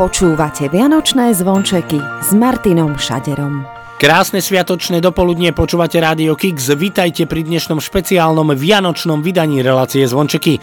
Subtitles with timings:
[0.00, 3.68] Počúvate Vianočné zvončeky s Martinom Šaderom.
[4.00, 6.72] Krásne sviatočné dopoludnie počúvate Rádio Kix.
[6.72, 10.56] Vítajte pri dnešnom špeciálnom vianočnom vydaní relácie Zvončeky.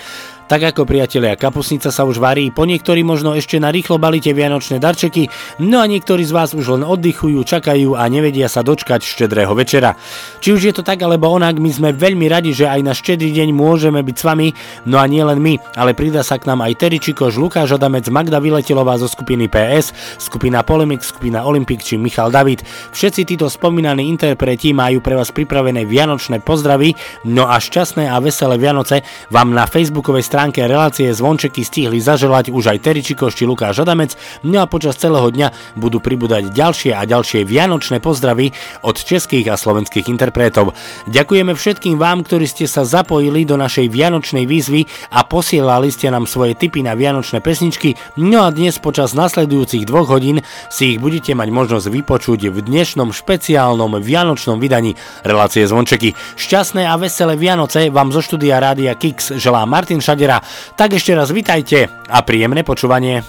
[0.47, 4.79] Tak ako priatelia, kapusnica sa už varí, po niektorí možno ešte na rýchlo balíte vianočné
[4.79, 5.27] darčeky,
[5.59, 9.99] no a niektorí z vás už len oddychujú, čakajú a nevedia sa dočkať štedrého večera.
[10.39, 13.35] Či už je to tak alebo onak, my sme veľmi radi, že aj na štedrý
[13.35, 14.47] deň môžeme byť s vami,
[14.87, 18.07] no a nie len my, ale pridá sa k nám aj Terry Čikoš, Lukáš Adamec,
[18.07, 22.63] Magda Vyletilová zo skupiny PS, skupina Polemik, skupina Olympik či Michal David.
[22.95, 26.95] Všetci títo spomínaní interpreti majú pre vás pripravené vianočné pozdravy,
[27.27, 32.69] no a šťastné a veselé Vianoce vám na facebookovej stránke relácie Zvončeky stihli zaželať už
[32.69, 34.13] aj Terry Čikoš či Lukáš Adamec,
[34.45, 38.53] no a počas celého dňa budú pribúdať ďalšie a ďalšie vianočné pozdravy
[38.85, 40.77] od českých a slovenských interpretov.
[41.09, 46.29] Ďakujeme všetkým vám, ktorí ste sa zapojili do našej vianočnej výzvy a posielali ste nám
[46.29, 51.33] svoje tipy na vianočné pesničky, no a dnes počas nasledujúcich dvoch hodín si ich budete
[51.33, 54.93] mať možnosť vypočuť v dnešnom špeciálnom vianočnom vydaní
[55.25, 56.13] relácie Zvončeky.
[56.37, 60.43] Šťastné a veselé Vianoce vám zo štúdia Rádia Kix želá Martin Šadera.
[60.75, 63.23] Tak ešte raz vitajte a príjemné počúvanie.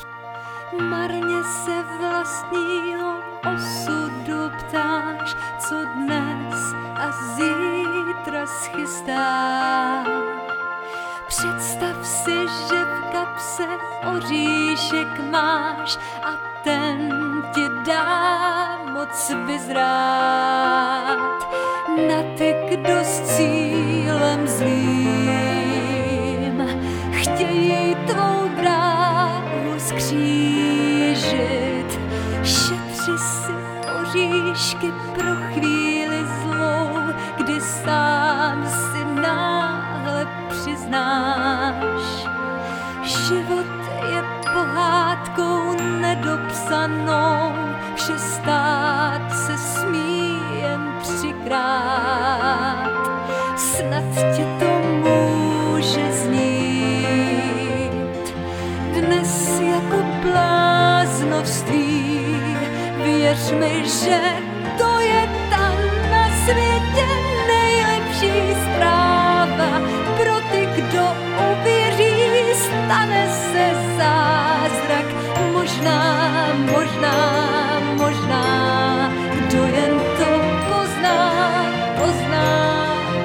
[0.79, 3.23] Marně se vlastního
[3.55, 6.59] osudu ptáš, co dnes
[6.95, 7.07] a
[7.37, 10.05] zítra schystá.
[11.29, 12.37] Představ si,
[12.69, 13.67] že v kapse
[14.17, 16.31] oříšek máš a
[16.65, 17.13] ten
[17.55, 21.19] ti dá moc vyzrát.
[22.09, 23.21] Na ty, kdo s
[34.51, 36.89] oříšky pro chvíli zlou,
[37.37, 42.27] kdy sám si náhle přiznáš.
[43.03, 43.67] Život
[44.13, 47.53] je pohádkou nedopsanou,
[47.97, 52.89] že stát se smí jen třikrát.
[53.57, 54.05] Snad
[54.37, 57.19] tě to může znít
[58.95, 62.18] dnes jako bláznovství.
[63.19, 64.21] Věř mi, že
[64.79, 65.77] to je tam
[66.11, 67.07] na světě
[67.47, 69.81] nejlepší zpráva.
[70.17, 71.05] Pro ty, kdo
[71.53, 75.07] uwierzy, stane se zázrak
[75.53, 76.03] Možná,
[76.73, 77.17] možná,
[77.97, 78.45] možná
[79.35, 80.31] kdo jen to
[80.69, 81.33] pozná,
[82.01, 82.47] pozná,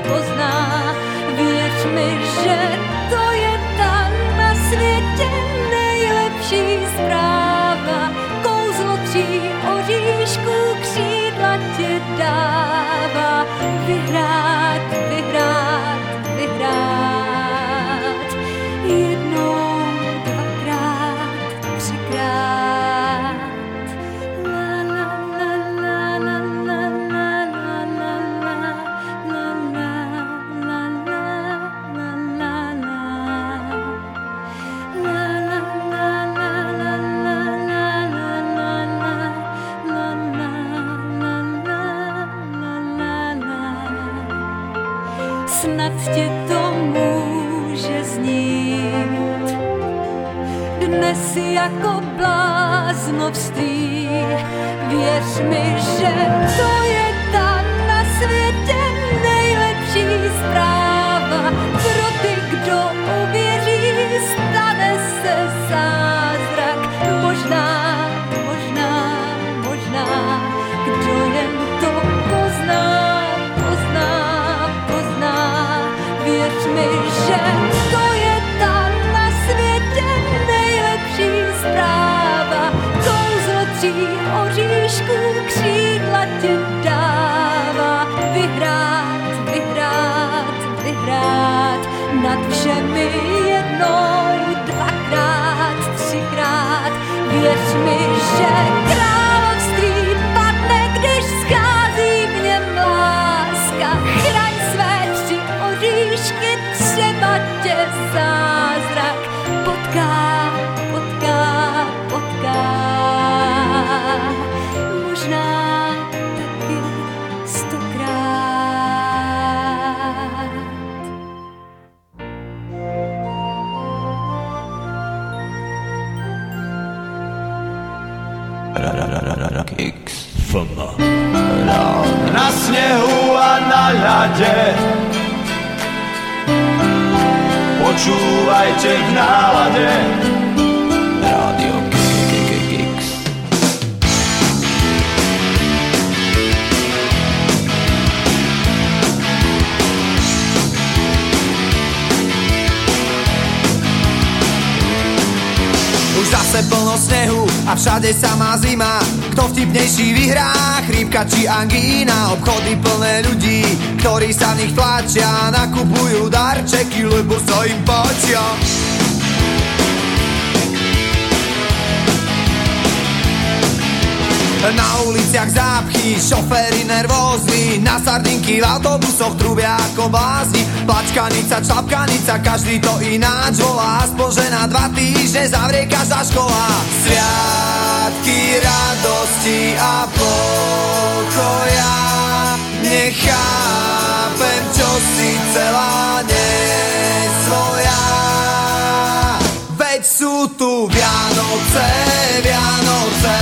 [0.08, 0.96] pozná
[1.38, 2.83] věř mi, że
[12.18, 13.46] dava
[13.88, 14.63] virar.
[181.14, 184.02] Blázni Plačkanica, čapkanica, každý to ináč volá.
[184.02, 186.66] Aspoň, že na dva týždne zavrie každá škola.
[187.06, 191.98] Sviatky radosti a pokoja
[192.82, 198.02] Nechápem, čo si celá nesvoja.
[199.78, 201.88] Veď sú tu Vianoce,
[202.42, 203.38] Vianoce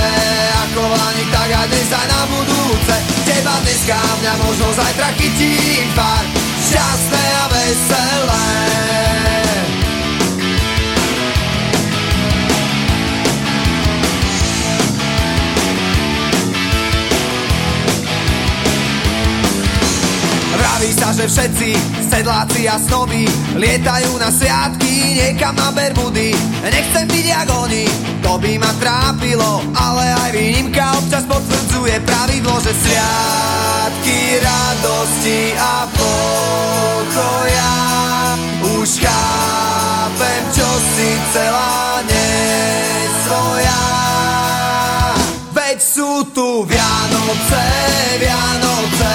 [0.68, 2.94] Ako ani tak a dnes aj na budúce.
[3.24, 6.24] Teba dneska, mňa možno zajtra chytím pár
[6.68, 7.31] Šťastné
[7.72, 8.48] veselé.
[20.52, 21.68] Vraví sa, že všetci
[22.12, 23.24] sedláci a snoby
[23.56, 26.36] Lietajú na sviatky niekam na Bermudy.
[26.60, 27.88] Nechcem byť jak oni,
[28.20, 37.21] to by ma trápilo Ale aj výnimka občas potvrdzuje pravidlo Že sviatky radosti a pokoja
[46.64, 47.64] Vianoce,
[48.22, 49.14] Vianoce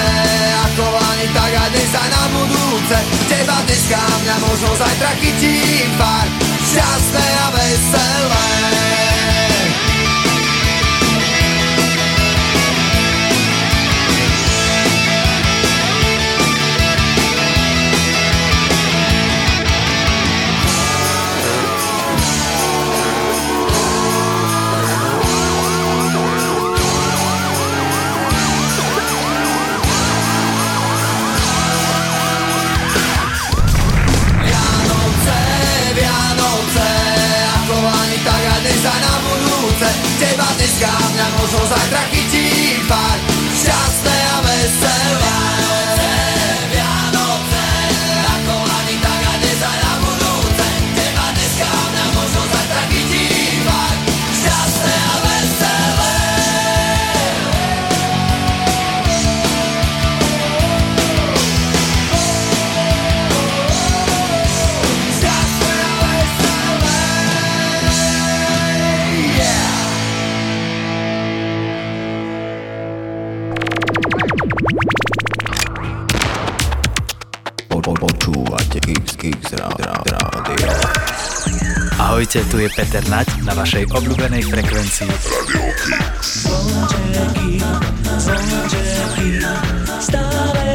[0.68, 2.98] Ako ani tak a dnes aj na budúce.
[3.32, 6.28] Teba dneska, mňa možno zajtra chytím pár
[6.60, 9.07] Šťastné a veselé
[40.68, 41.97] Teba dneska,
[82.28, 85.08] Ahojte, tu je Peter Naď na vašej obľúbenej frekvencii.
[90.04, 90.67] Stále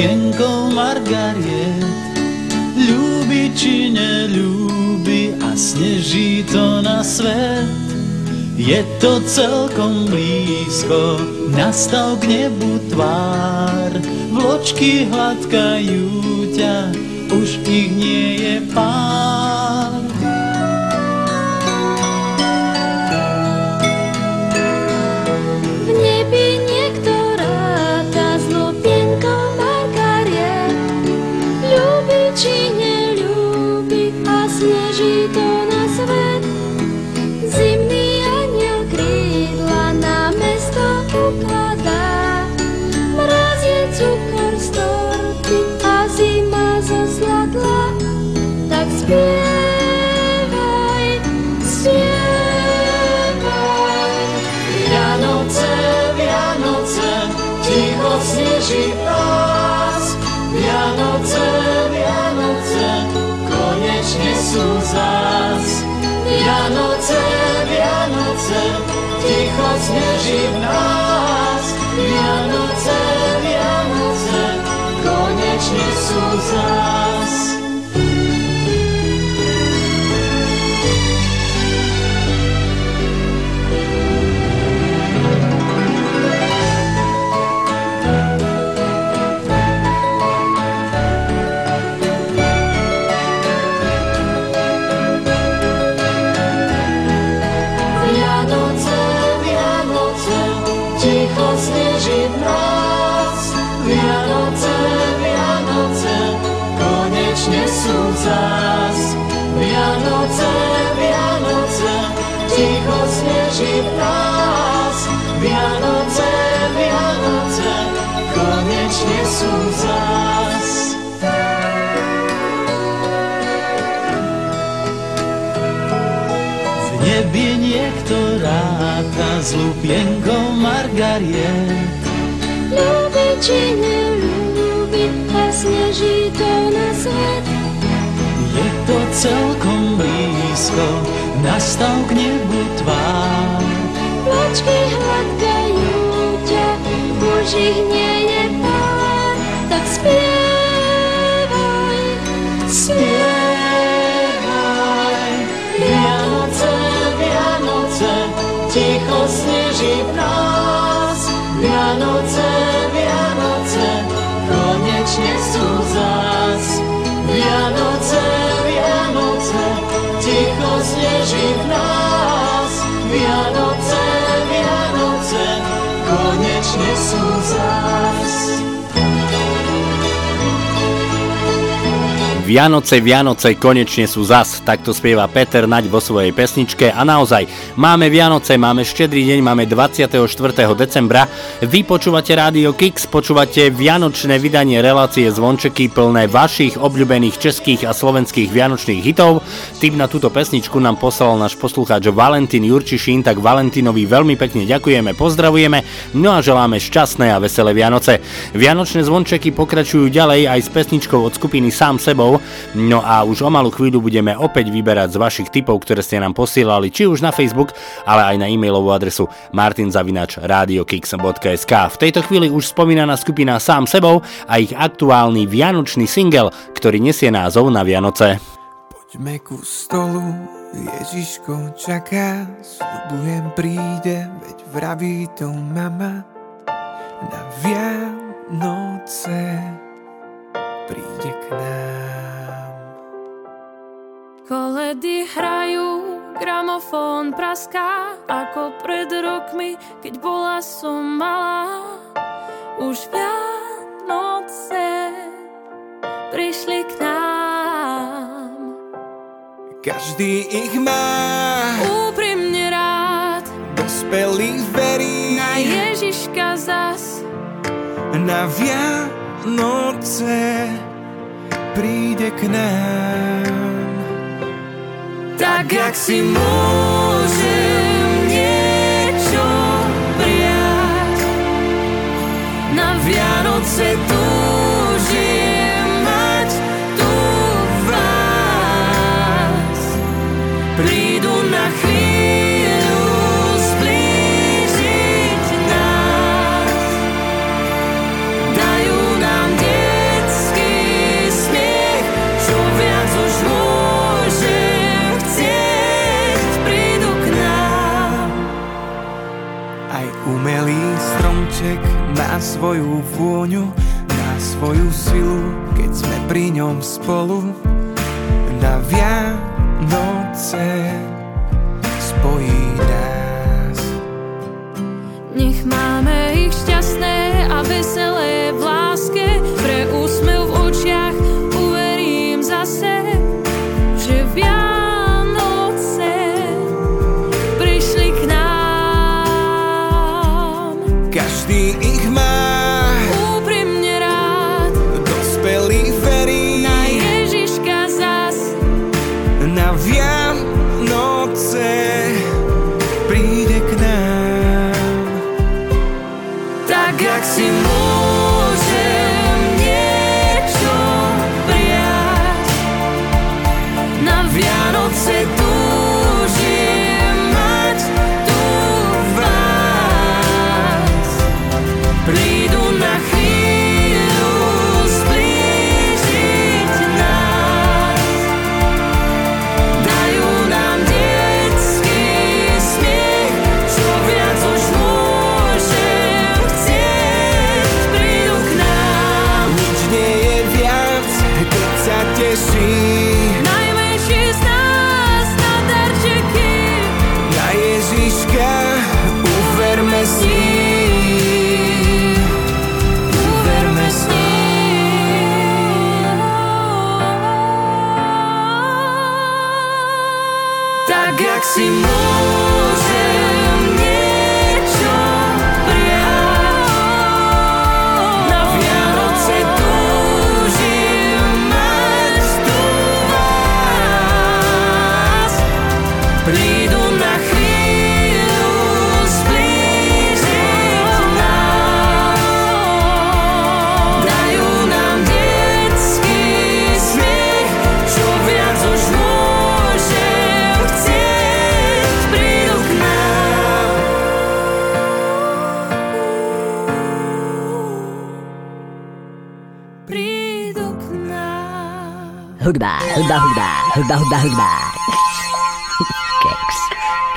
[0.00, 1.84] s lupienkou margariet
[2.72, 7.68] Ľúbi či neľúbi a sneží to na svet
[8.56, 11.20] Je to celkom blízko,
[11.56, 13.88] nastal k nebu tvár.
[14.36, 16.08] Vločky hladkajú
[16.52, 16.92] ťa,
[17.32, 18.29] už ich nie
[66.40, 67.20] Vianoce,
[67.68, 68.62] Vianoce,
[69.20, 71.64] ticho sneží v nás.
[72.00, 72.98] Vianoce,
[73.44, 74.40] Vianoce,
[75.04, 76.48] konečne sú zás.
[76.48, 76.99] Vianoce,
[129.40, 132.00] ráta s lupienkou Margariet.
[132.70, 137.44] Ľúbi či neľúbi a sneží to na svet.
[138.54, 140.88] Je to celkom blízko,
[141.42, 143.64] nastal k nebu tvár.
[144.28, 145.96] Vločky hladkajú
[146.46, 146.66] ťa,
[147.18, 148.09] už ich nie
[176.80, 177.19] konečne
[182.50, 187.46] Vianoce, Vianoce, konečne sú zas, takto spieva Peter Naď vo svojej pesničke a naozaj
[187.78, 190.18] máme Vianoce, máme štedrý deň, máme 24.
[190.74, 191.30] decembra,
[191.62, 198.50] vy počúvate Rádio Kix, počúvate vianočné vydanie relácie Zvončeky plné vašich obľúbených českých a slovenských
[198.50, 199.46] vianočných hitov.
[199.78, 205.14] Tým na túto pesničku nám poslal náš poslucháč Valentín Jurčišín, tak Valentínovi veľmi pekne ďakujeme,
[205.14, 205.86] pozdravujeme,
[206.18, 208.18] no a želáme šťastné a veselé Vianoce.
[208.58, 212.39] Vianočné zvončeky pokračujú ďalej aj s pesničkou od skupiny Sám sebou,
[212.76, 216.34] no a už o malú chvíľu budeme opäť vyberať z vašich tipov, ktoré ste nám
[216.36, 217.72] posielali, či už na Facebook,
[218.04, 221.72] ale aj na e-mailovú adresu martinzavinač.radiokix.sk.
[221.72, 227.30] V tejto chvíli už spomínaná skupina Sám sebou a ich aktuálny vianočný single, ktorý nesie
[227.32, 228.60] názov na Vianoce.
[229.10, 230.22] Poďme ku stolu,
[230.70, 236.22] Ježiško čaká, sľubujem príde, veď vraví to mama.
[237.20, 239.42] Na Vianoce
[240.86, 241.99] príde k nám.
[244.50, 251.70] Koledy hrajú, gramofón praská, ako pred rokmi, keď bola som malá.
[252.82, 255.14] Už Vianoce
[256.34, 258.74] prišli k nám.
[259.86, 261.06] Každý ich má,
[262.10, 263.46] Úprimne rád,
[263.78, 267.22] dospelý verí na Ježiška zas.
[268.18, 270.42] na Vianoce
[271.78, 273.69] príde k nám.
[275.40, 279.48] Tak jak si môžem niečo
[280.20, 281.16] prijať
[282.76, 284.39] Na Vianoce túžim
[312.18, 313.70] Má svoju vôňu,
[314.08, 317.54] má svoju silu, keď sme pri ňom spolu.
[318.60, 320.66] Na Vianoce
[322.02, 323.78] spojí nás.
[325.32, 329.26] Nech máme ich šťastné a veselé v láske,
[452.50, 454.50] hudba, hudba, hudba, hudba, hudba, hudba.
[456.18, 456.58] Keks.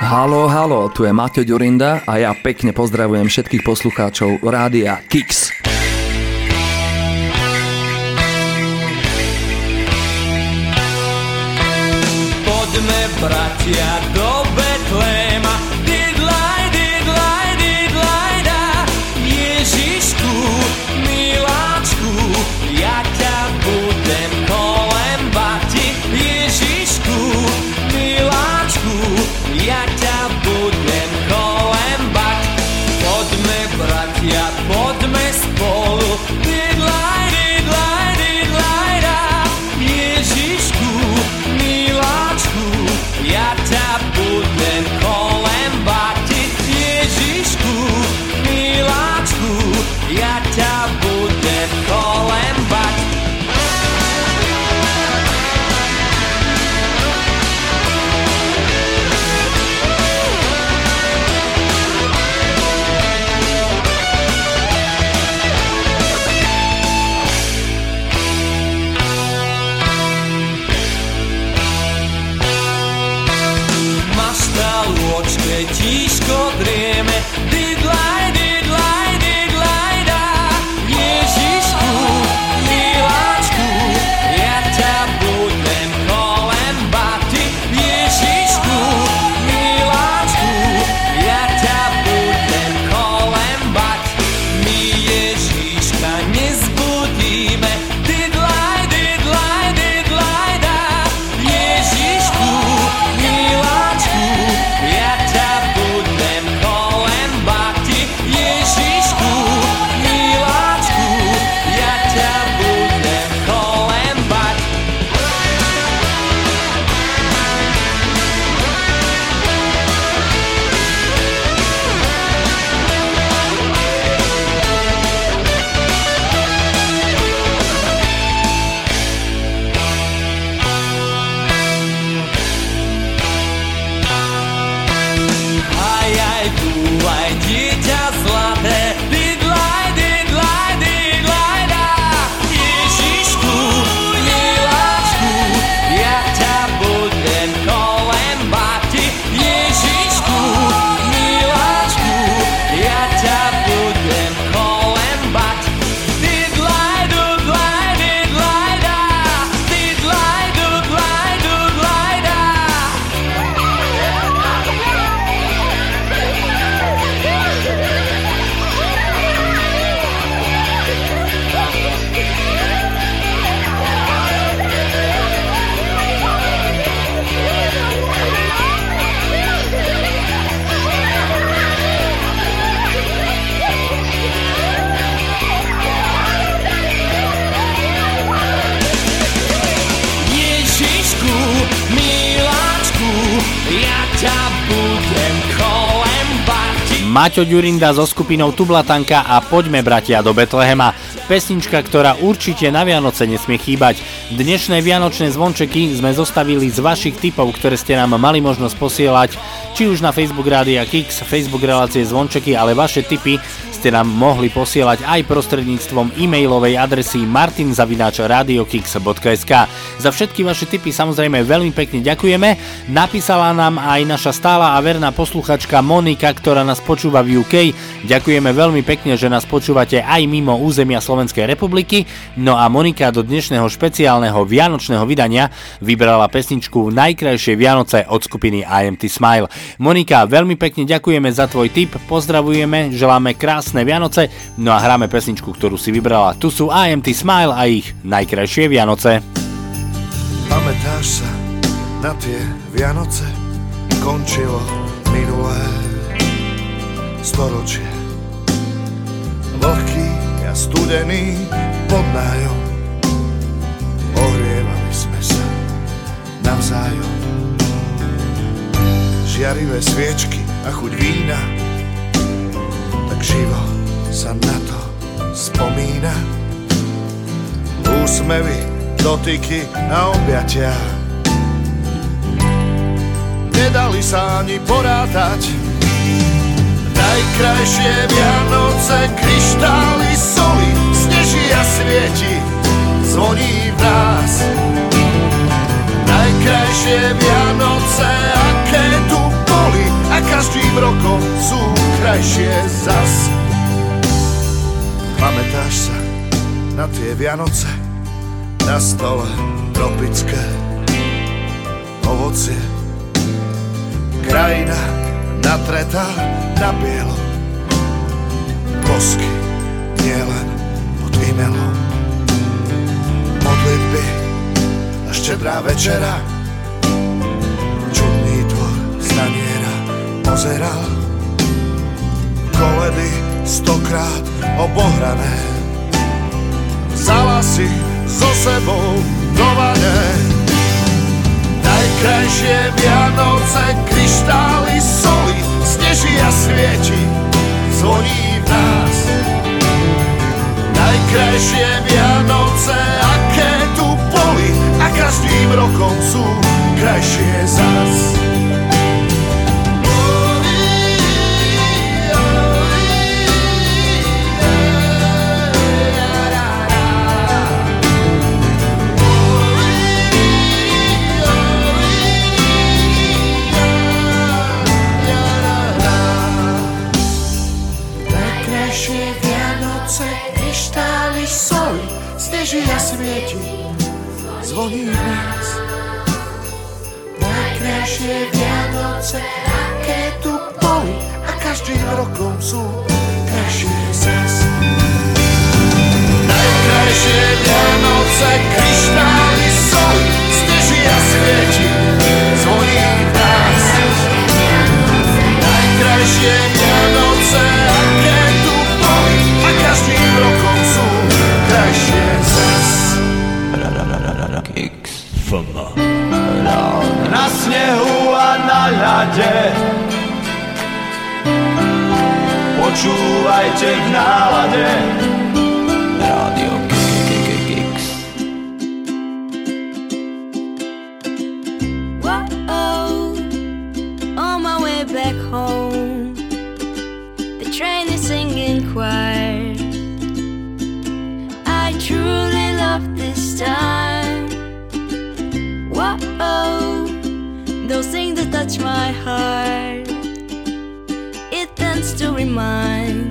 [0.06, 5.50] Halo, halo, tu je Maťo Ďurinda a ja pekne pozdravujem všetkých poslucháčov Rádia Kix.
[12.46, 14.23] Poďme, bratia, do
[197.34, 200.93] Maťo Ďurinda so skupinou Tublatanka a Poďme bratia do Betlehema.
[201.26, 204.06] Pesnička, ktorá určite na Vianoce nesmie chýbať.
[204.38, 209.32] Dnešné vianočné zvončeky sme zostavili z vašich typov, ktoré ste nám mali možnosť posielať,
[209.74, 213.41] či už na Facebook Rádia Kix, Facebook relácie zvončeky, ale vaše typy
[213.84, 219.52] ste nám mohli posielať aj prostredníctvom e-mailovej adresy martinzavináčradiokix.sk.
[220.00, 222.56] Za všetky vaše tipy samozrejme veľmi pekne ďakujeme.
[222.96, 227.76] Napísala nám aj naša stála a verná posluchačka Monika, ktorá nás počúva v UK.
[228.08, 232.08] Ďakujeme veľmi pekne, že nás počúvate aj mimo územia Slovenskej republiky.
[232.39, 235.52] No a Monika do dnešného špeciálneho vianočného vydania
[235.84, 239.52] vybrala pesničku Najkrajšie Vianoce od skupiny IMT Smile.
[239.76, 244.30] Monika, veľmi pekne ďakujeme za tvoj tip, pozdravujeme, želáme krásne krásne Vianoce,
[244.62, 246.38] no a hráme pesničku, ktorú si vybrala.
[246.38, 249.18] Tu sú IMT Smile a ich najkrajšie Vianoce.
[250.46, 251.30] Pamätáš sa
[252.06, 252.38] na tie
[252.70, 253.26] Vianoce?
[253.98, 254.62] Končilo
[255.10, 255.58] minulé
[257.26, 257.90] storočie.
[259.58, 260.10] Vlhký
[260.46, 261.50] a studený
[261.90, 262.60] pod nájom.
[264.22, 265.46] Ohrievali sme sa
[266.46, 267.14] navzájom.
[269.34, 271.62] Žiarivé sviečky a chuť vína
[273.24, 273.64] živo
[274.12, 274.80] sa na to
[275.32, 276.12] spomína.
[278.04, 278.60] Úsmevy,
[279.00, 280.76] dotyky a objatia.
[283.56, 285.56] Nedali sa ani porátať.
[286.94, 292.36] Najkrajšie Vianoce, kryštály, soli Sneží a svieti,
[293.08, 294.34] zvoní v nás.
[296.08, 299.12] Najkrajšie Vianoce, aké tu
[300.44, 301.56] každým rokom sú
[302.04, 303.32] krajšie zas.
[305.16, 305.98] Pamätáš sa
[306.76, 307.72] na tie Vianoce?
[308.68, 309.24] Na stole
[309.72, 310.44] tropické
[312.04, 312.60] ovocie.
[314.28, 314.76] Krajina
[315.40, 316.04] natretá
[316.60, 317.16] na bielo.
[318.84, 319.32] Bosky
[320.04, 320.48] nielen
[321.00, 321.76] pod imelom.
[323.48, 324.06] Modlitby
[325.08, 326.33] a štedrá večera.
[330.34, 330.82] Pozeral
[332.58, 333.10] koledy
[333.46, 334.26] stokrát
[334.58, 335.38] obohrané.
[336.89, 337.69] Vzala si
[338.10, 338.98] so sebou
[339.38, 340.02] do vane.
[341.62, 347.02] Najkrajšie Vianoce, kryštály, soli, sneží a svieti,
[347.78, 348.98] zvoní v nás.
[350.74, 354.50] Najkrajšie Vianoce, aké tu boli
[354.82, 356.26] a každým rokom sú
[356.82, 358.23] krajšie zas.
[382.54, 383.40] Žia svieti,
[384.46, 385.48] zvoní v nás.
[387.18, 389.18] Najkrajšie Vianoce,
[389.50, 390.94] aké tu boli
[391.26, 392.62] a každým rokom sú
[393.26, 394.46] krajšie zas.
[396.30, 399.98] Najkrajšie Vianoce, kryštály, sol,
[400.30, 401.70] sneží a svieti,
[402.38, 403.66] zvoní v nás.
[405.42, 406.62] Najkrajšie Vianoce,
[417.10, 419.36] Na snehu a na ľade.
[422.58, 424.70] Počúvajte v nálade
[448.60, 449.88] my heart.
[451.32, 453.03] It tends to remind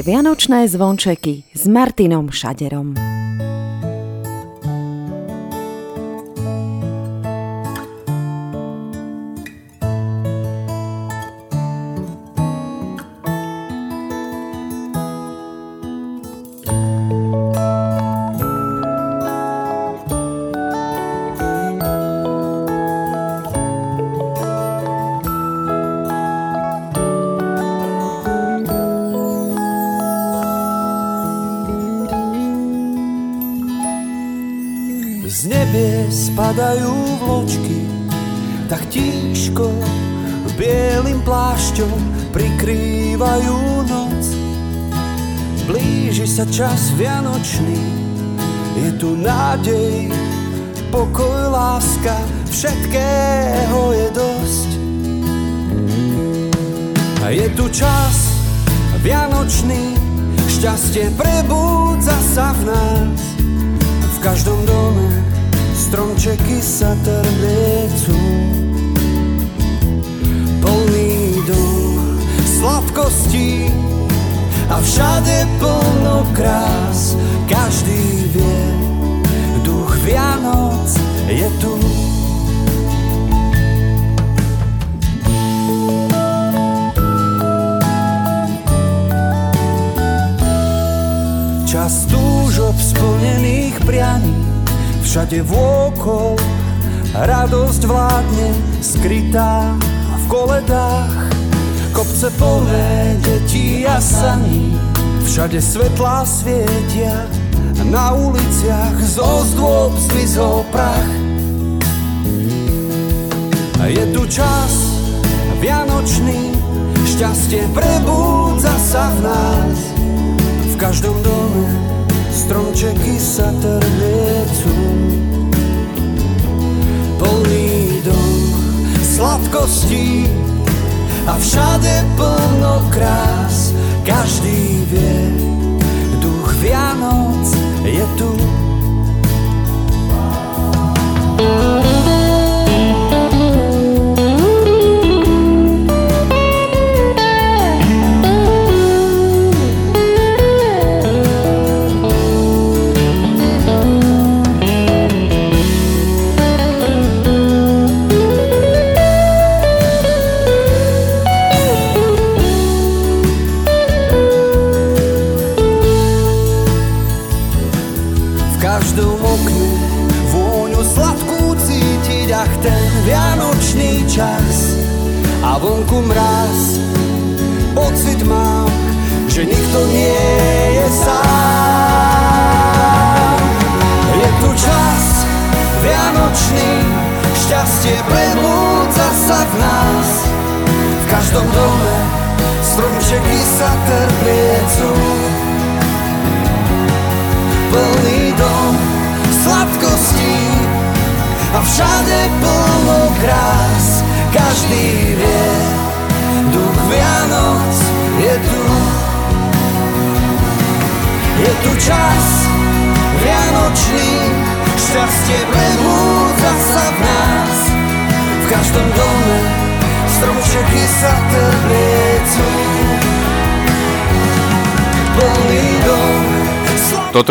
[0.00, 3.21] Vianočné zvončeky s Martinom Šaderom.
[46.32, 47.76] Sa čas vianočný,
[48.80, 50.08] je tu nádej,
[50.88, 52.16] pokoj, láska,
[52.48, 54.70] všetkého je dosť.
[57.20, 58.32] A je tu čas
[59.04, 59.92] vianočný,
[60.48, 63.20] šťastie prebúdza sa v nás.
[64.00, 65.12] V každom dome
[65.76, 68.16] stromčeky sa trbliecú.
[70.64, 73.68] Plný dom sladkostí
[74.68, 77.16] a všade plno krás.
[77.48, 78.64] Každý vie,
[79.62, 80.90] duch Vianoc
[81.26, 81.74] je tu.
[91.66, 94.36] Čas túžob splnených prianí,
[95.00, 96.36] všade vôkol
[97.16, 98.48] radosť vládne
[98.84, 99.72] skrytá
[100.20, 101.21] v koledách.
[102.22, 104.78] Kopce plné detí a saní,
[105.26, 107.26] všade svetlá svietia,
[107.82, 111.10] na uliciach zo zdôb zmizol prach.
[113.90, 114.70] Je tu čas
[115.58, 116.54] vianočný,
[117.10, 119.78] šťastie prebúdza sa v nás.
[120.70, 121.66] V každom dome
[122.30, 124.78] stromčeky sa trliecú.
[127.18, 128.30] Plný dom
[129.10, 130.30] sladkostí
[131.26, 133.74] a všade plno krás.
[134.02, 135.30] Každý vie,
[136.18, 137.54] duch Vianoc
[137.84, 138.41] je tu.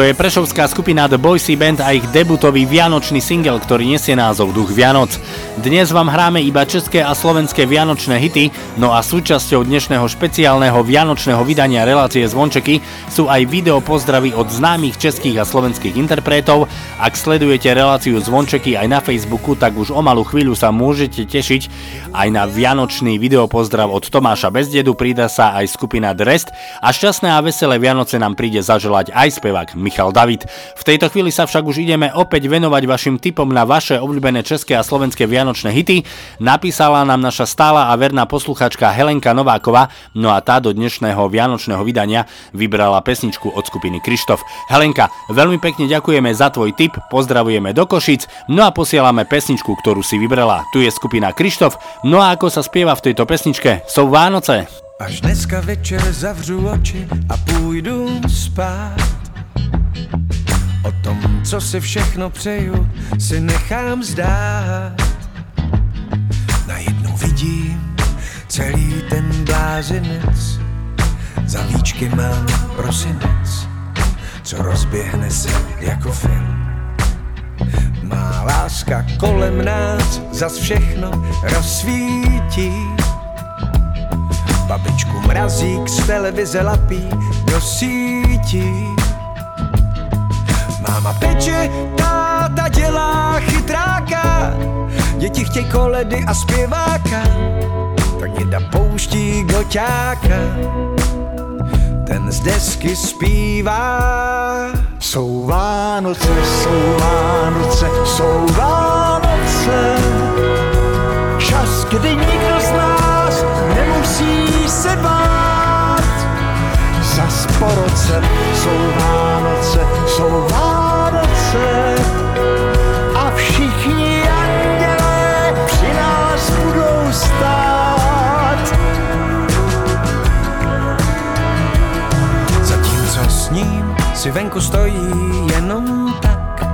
[0.02, 4.50] Toto je prešovská skupina The Boysy Band a ich debutový vianočný single, ktorý nesie názov
[4.50, 5.14] Duch Vianoc.
[5.62, 8.50] Dnes vám hráme iba české a slovenské vianočné hity,
[8.82, 14.98] no a súčasťou dnešného špeciálneho vianočného vydania relácie Zvončeky sú aj video pozdravy od známych
[14.98, 16.66] českých a slovenských interpretov.
[16.98, 21.70] Ak sledujete reláciu Zvončeky aj na Facebooku, tak už o malú chvíľu sa môžete tešiť
[22.10, 26.50] aj na vianočný video pozdrav od Tomáša Bezdedu, prída sa aj skupina Drest
[26.82, 30.50] a šťastné a veselé Vianoce nám príde zaželať aj spevák Michal David.
[30.74, 34.74] V tejto chvíli sa však už ideme opäť venovať vašim tipom na vaše obľúbené české
[34.74, 36.08] a slovenské vianočné hity.
[36.40, 41.84] Napísala nám naša stála a verná posluchačka Helenka Nováková, no a tá do dnešného vianočného
[41.84, 42.24] vydania
[42.56, 44.40] vybrala pesničku od skupiny Krištof.
[44.72, 50.00] Helenka, veľmi pekne ďakujeme za tvoj tip, pozdravujeme do Košic, no a posielame pesničku, ktorú
[50.00, 50.64] si vybrala.
[50.72, 51.76] Tu je skupina Krištof,
[52.08, 53.84] no a ako sa spieva v tejto pesničke?
[53.92, 54.72] Sú Vánoce.
[55.02, 59.12] Až dneska večer zavřu oči a půjdu spát
[60.84, 65.21] O tom, co si všechno přeju, si nechám zdát.
[68.52, 70.60] Celý ten blázinec,
[71.46, 73.68] za víčky mám prosinec,
[74.44, 76.56] co rozběhne se jako film.
[78.04, 81.12] Má láska kolem nás zas všechno
[81.44, 82.72] rozsvítí.
[84.68, 87.10] Babičku mrazík z televize lapí
[87.52, 88.86] do sítí
[90.88, 94.54] Máma peče, táta dělá chytráka,
[95.18, 97.24] děti chtějí koledy a zpěváka,
[98.22, 100.38] tak děda pouští goťáka,
[102.08, 104.00] ten z desky zpívá.
[105.00, 109.96] Jsou Vánoce, jsou Vánoce, jsou Vánoce,
[111.38, 116.04] čas, kdy nikdo z nás nemusí se bát.
[117.16, 118.22] Zas po roce
[118.56, 122.11] jsou Vánoce, jsou Vánoce
[133.52, 135.12] ním si venku stojí
[135.56, 136.66] jenom tak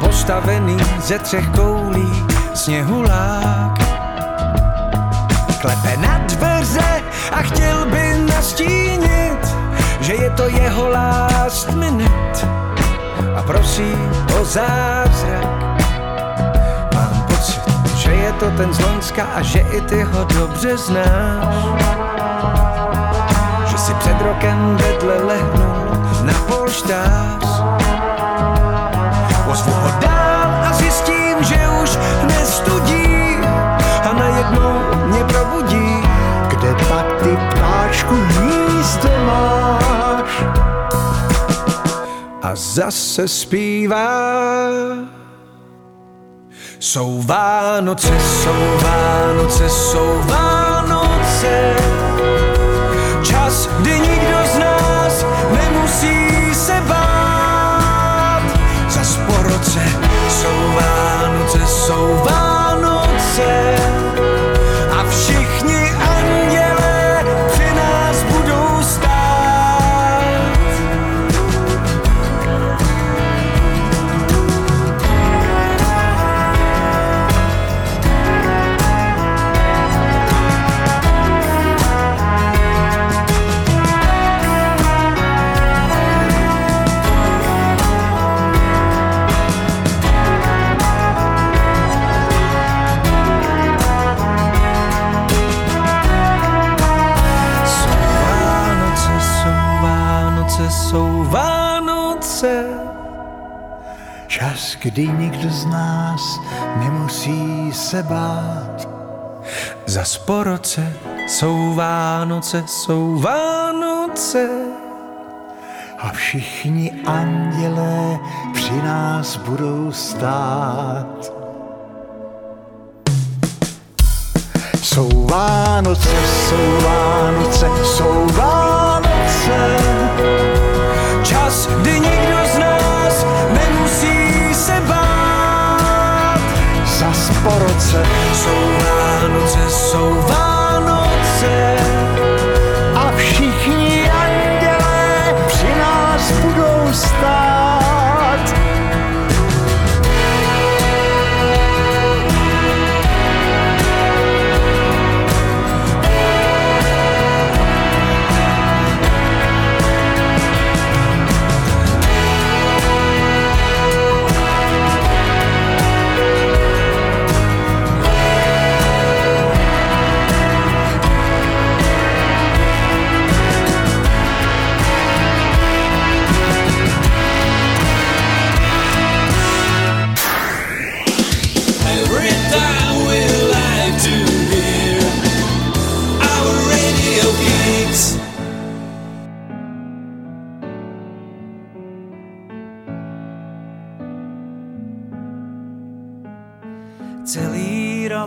[0.00, 3.78] Postavený ze třech koulí sněhulák
[5.60, 9.62] Klepe na dveře a chtěl by nastínit
[10.02, 12.42] že je to jeho last minute
[13.36, 13.94] a prosí
[14.40, 15.46] o zázrak.
[16.94, 17.62] Mám pocit,
[17.96, 22.81] že je to ten z Lonska a že i ty ho dobře znáš.
[23.86, 27.62] Si před rokem vedle lehnul na polštář.
[29.50, 33.36] Ozvu ho dál a zjistím, že už nestudí
[34.10, 36.02] a najednou mě probudí.
[36.48, 40.44] Kde pak ty ptáčku hnízdo máš?
[42.52, 44.08] a zase zpívá.
[46.78, 51.74] Jsou Vánoce, jsou Vánoce, jsou Vánoce,
[53.78, 58.42] kdy nikdo z nás nemusí se bát.
[58.88, 59.80] Zas po roce
[60.28, 63.81] jsou Vánoce, jsou Vánoce
[104.82, 106.40] kdy nikdo z nás
[106.76, 108.88] nemusí se bát.
[109.86, 110.92] Za sporoce
[111.26, 114.48] jsou Vánoce, jsou Vánoce.
[115.98, 118.18] A všichni andělé
[118.54, 121.32] při nás budou stát.
[124.82, 129.76] Jsou Vánoce, jsou Vánoce, jsou Vánoce.
[131.22, 133.61] Čas, kdy nikdo z nás nemusí
[137.42, 138.02] Za sporoce
[138.34, 141.76] jsou Vánoce, jsou Vánoce.
[142.94, 147.51] a všichni andělé při nás budou stát.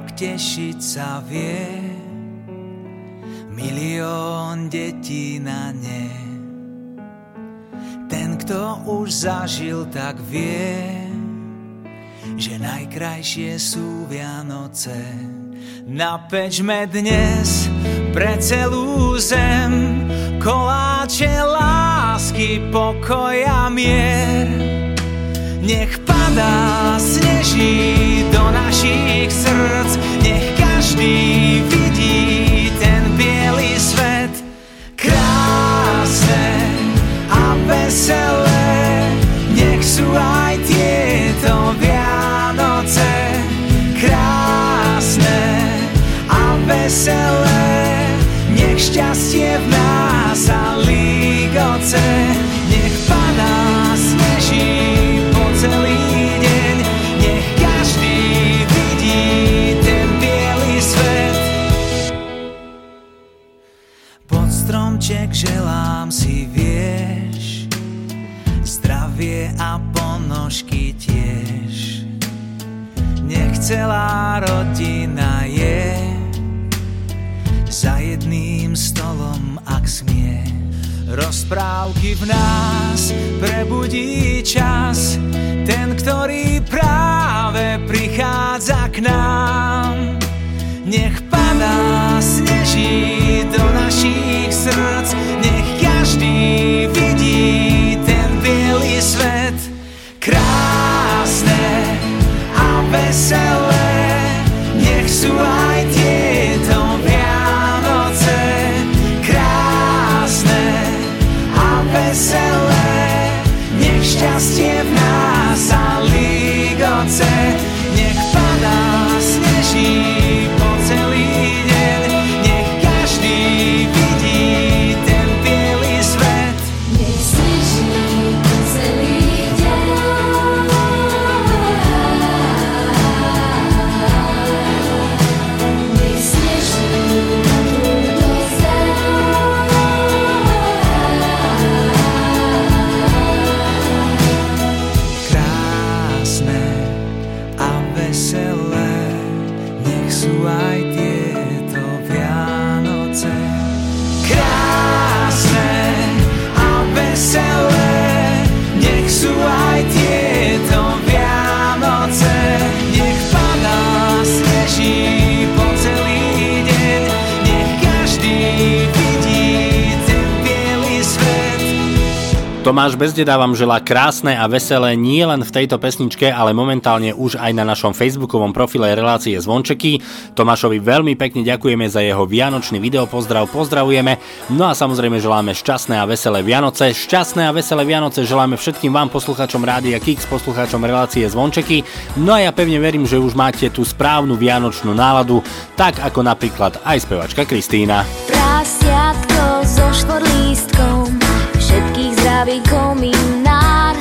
[0.06, 1.66] Rok tešiť sa vie.
[3.50, 6.06] Milión detí na ne.
[8.06, 11.10] Ten, kto už zažil, tak vie
[12.38, 14.94] Že najkrajšie sú Vianoce.
[15.90, 17.66] Napečme dnes
[18.14, 20.06] pre celú zem
[20.38, 24.95] Koláče lásky, pokoja mier
[25.66, 31.85] nech padá, sneží do našich srdc, nech každý vidí
[81.46, 85.22] Rozprávky v nás prebudí čas,
[85.62, 90.18] ten, ktorý práve prichádza k nám.
[90.90, 95.14] Nech padá, sneží do našich srdc,
[95.46, 99.54] nech každý vidí ten biely svet.
[100.18, 101.70] Krásne
[102.58, 103.94] a veselé,
[104.82, 105.65] nech sú aj
[172.66, 177.38] Tomáš Bezdeda vám želá krásne a veselé nie len v tejto pesničke, ale momentálne už
[177.38, 180.02] aj na našom facebookovom profile relácie Zvončeky.
[180.34, 184.18] Tomášovi veľmi pekne ďakujeme za jeho vianočný video pozdrav, pozdravujeme.
[184.58, 186.90] No a samozrejme želáme šťastné a veselé Vianoce.
[186.90, 191.86] Šťastné a veselé Vianoce želáme všetkým vám poslucháčom Rádia Kix, poslucháčom relácie Zvončeky.
[192.18, 195.46] No a ja pevne verím, že už máte tú správnu vianočnú náladu,
[195.78, 198.02] tak ako napríklad aj spevačka Kristýna.
[198.26, 200.95] Prasiatko so štvorlístkom
[202.46, 203.98] Zdraví kominár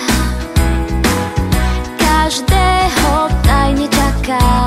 [1.97, 4.64] Každého tajne čaká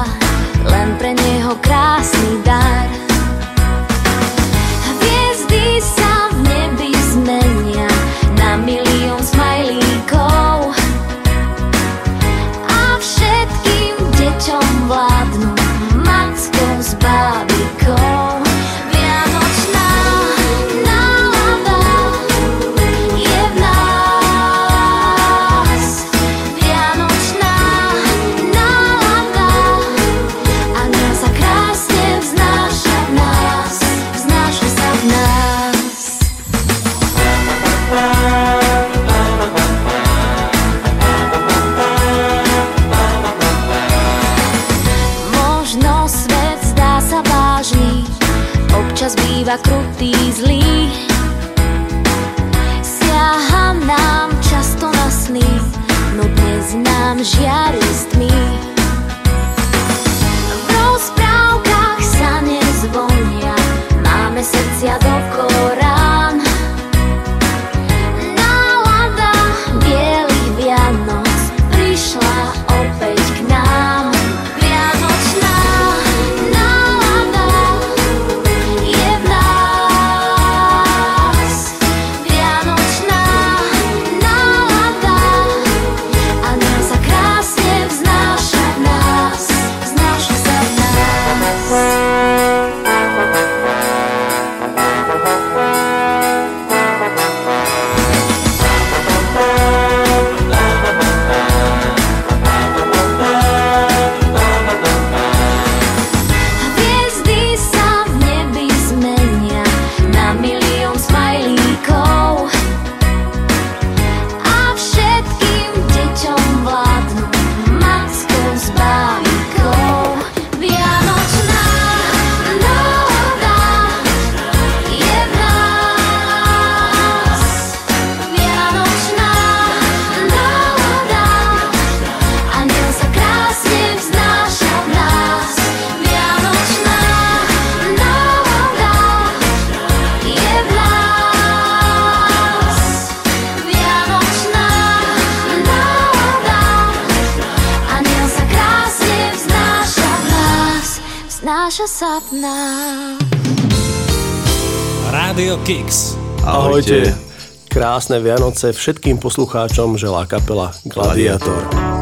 [49.47, 50.06] viva Cruz
[158.17, 161.53] Šťastné Vianoce všetkým poslucháčom želá kapela Gladiator.
[161.69, 161.96] Gladiator.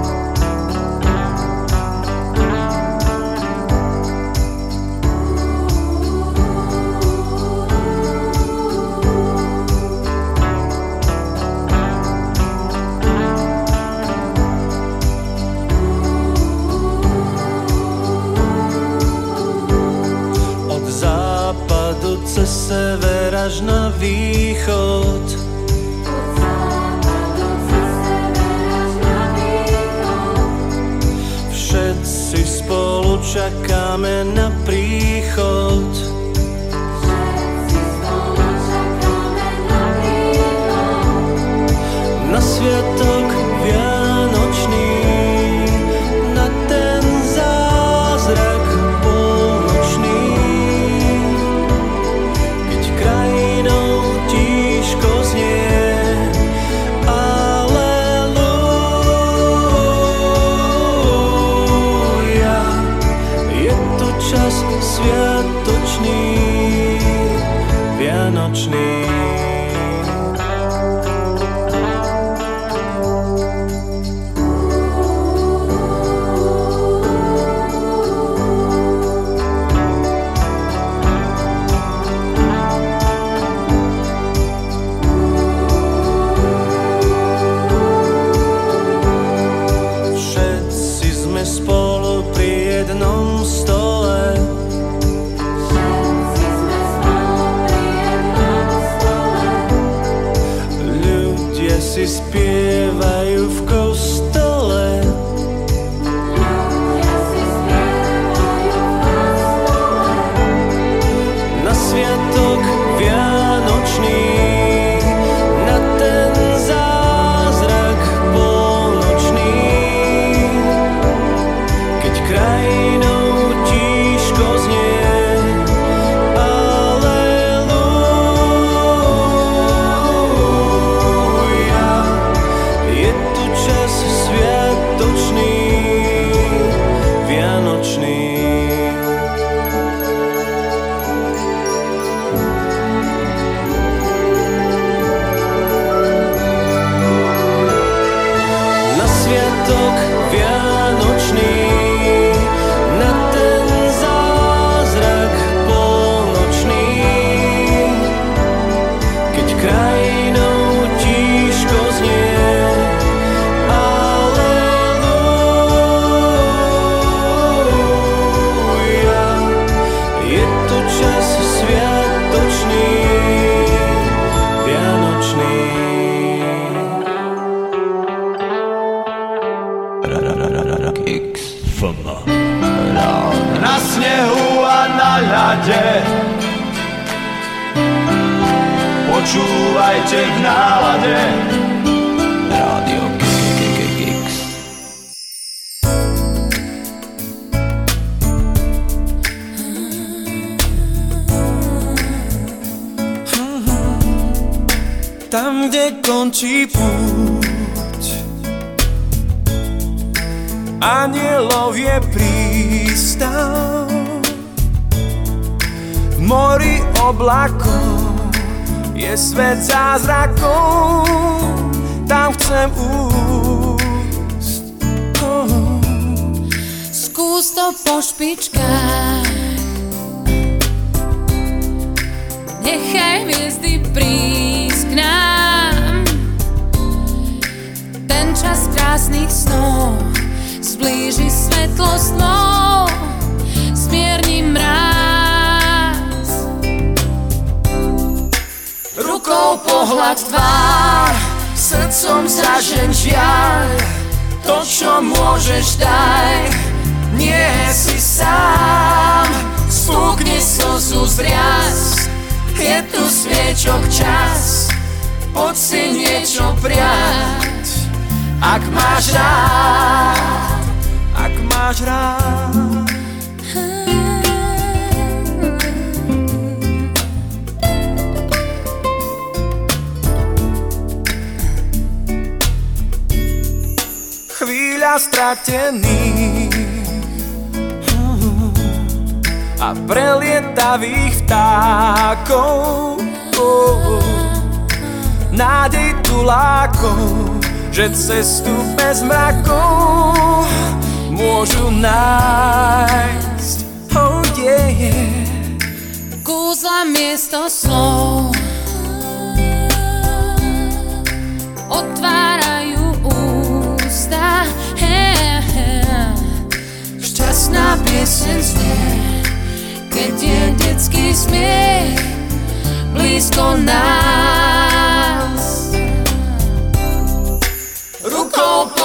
[101.95, 103.84] песни спеваю в ком.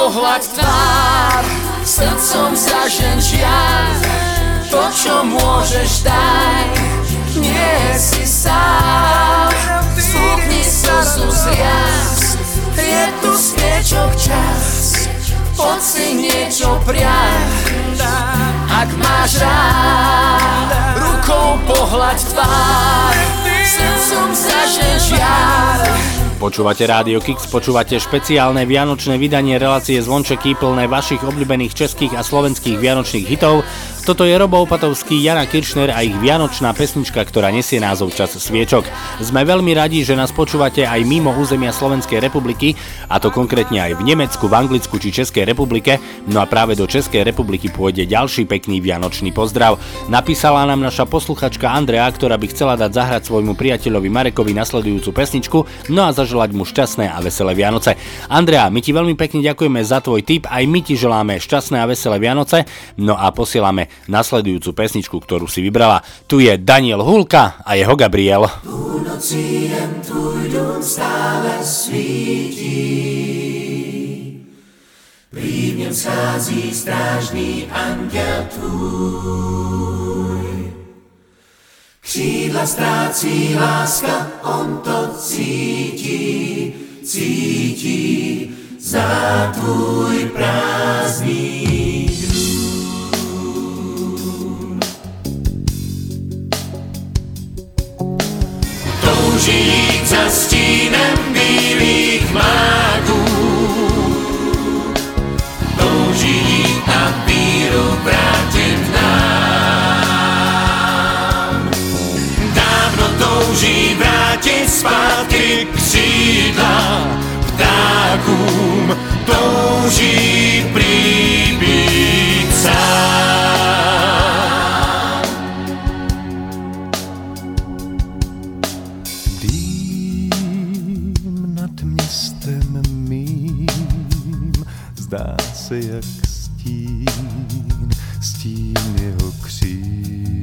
[0.01, 1.45] Pohľad tvár
[1.85, 3.93] Srdcom zažen žiaľ
[4.73, 6.69] To, čo môžeš, daj
[7.37, 9.53] Nie si sám.
[10.01, 12.41] Spúkni slzu zriaz
[12.81, 14.65] Je tu sviečok čas.
[15.53, 18.01] Poď si niečo prijať
[18.73, 23.15] Ak máš rád Rukou pohľad tvár
[23.69, 31.77] Srdcom zažen žiaľ Počúvate Rádio Kix, počúvate špeciálne vianočné vydanie relácie Zvončeky plné vašich obľúbených
[31.77, 33.61] českých a slovenských vianočných hitov.
[34.09, 38.89] Toto je Robo Opatovský, Jana Kiršner a ich vianočná pesnička, ktorá nesie názov Čas sviečok.
[39.21, 42.73] Sme veľmi radi, že nás počúvate aj mimo územia Slovenskej republiky,
[43.13, 46.01] a to konkrétne aj v Nemecku, v Anglicku či Českej republike.
[46.25, 49.77] No a práve do Českej republiky pôjde ďalší pekný vianočný pozdrav.
[50.09, 55.59] Napísala nám naša posluchačka Andrea, ktorá by chcela dať zahrať svojmu priateľovi Marekovi nasledujúcu pesničku,
[55.93, 57.99] no a zaželať mu šťastné a veselé Vianoce.
[58.31, 61.91] Andrea, my ti veľmi pekne ďakujeme za tvoj tip, aj my ti želáme šťastné a
[61.91, 62.71] veselé Vianoce,
[63.03, 66.07] no a posielame nasledujúcu pesničku, ktorú si vybrala.
[66.31, 68.47] Tu je Daniel Hulka a jeho Gabriel.
[68.63, 69.99] Půlnocí jen
[75.91, 80.60] schází strážný anděl tvůj.
[82.11, 88.51] Křídla ztrácí láska, on to cítí, cítí
[88.81, 91.67] za tvůj prázdný
[99.01, 102.70] touží jít za stínem bílých mágů.
[116.61, 117.09] Křídla
[117.47, 118.97] ptákům.
[119.27, 122.81] Touží prý být sám.
[129.43, 130.35] Dým
[131.55, 133.67] nad městem mým
[134.97, 137.05] zdá se jak stín,
[138.21, 140.43] stín jeho křídel.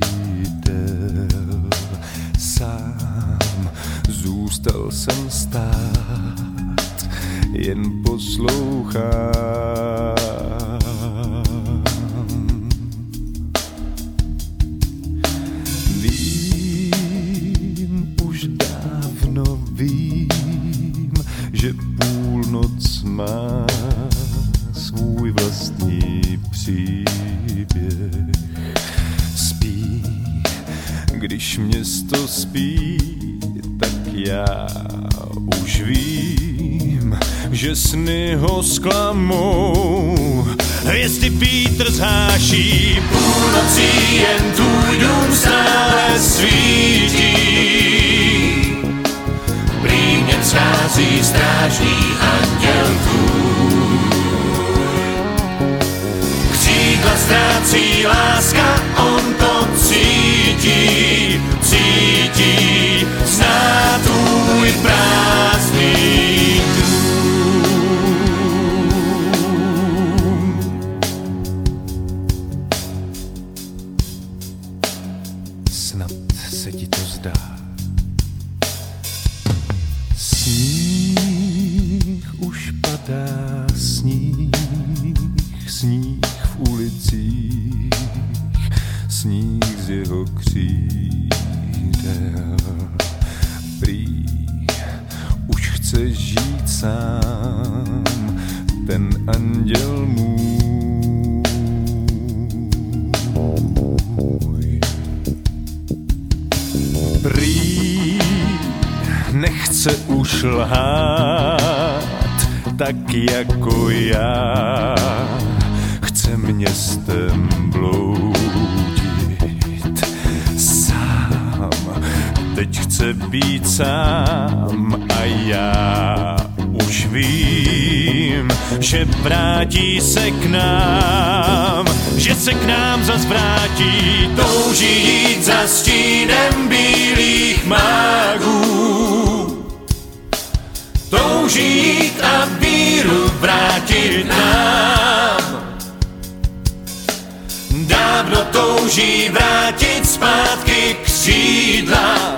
[2.39, 3.69] Sám
[4.09, 5.96] zůstal jsem stát,
[7.67, 9.03] jen poslouchám.
[16.01, 17.35] Vím,
[18.23, 21.11] už dávno vím,
[21.53, 23.67] že půlnoc má
[24.73, 27.17] svůj vlastní příběh.
[29.35, 30.03] Spí,
[31.13, 32.97] když město spí,
[33.79, 34.67] tak já
[35.63, 36.46] už vím,
[37.57, 40.47] že sny ho zklamou.
[40.91, 47.37] Jestli vítr zháší, Půlnocí jen tvůj dům stále svítí.
[49.81, 54.09] Prý mě schází strážný anděl tvůj.
[56.51, 66.26] Křídla ztrácí láska, on to cítí, cítí, zná tvůj prázdný
[110.47, 112.01] už lhát,
[112.77, 114.95] tak jako já.
[116.01, 118.45] Chce městem bloudit
[120.57, 121.69] sám.
[122.55, 126.37] Teď chce být sám a já
[126.85, 131.85] už vím, že vrátí se k nám,
[132.17, 139.06] že se k nám zas vrátí, touží jít za stínem bílých mágů.
[141.47, 145.77] Touží jít a víru vrátit nám.
[147.71, 152.36] Dávno touží vrátit zpátky křídla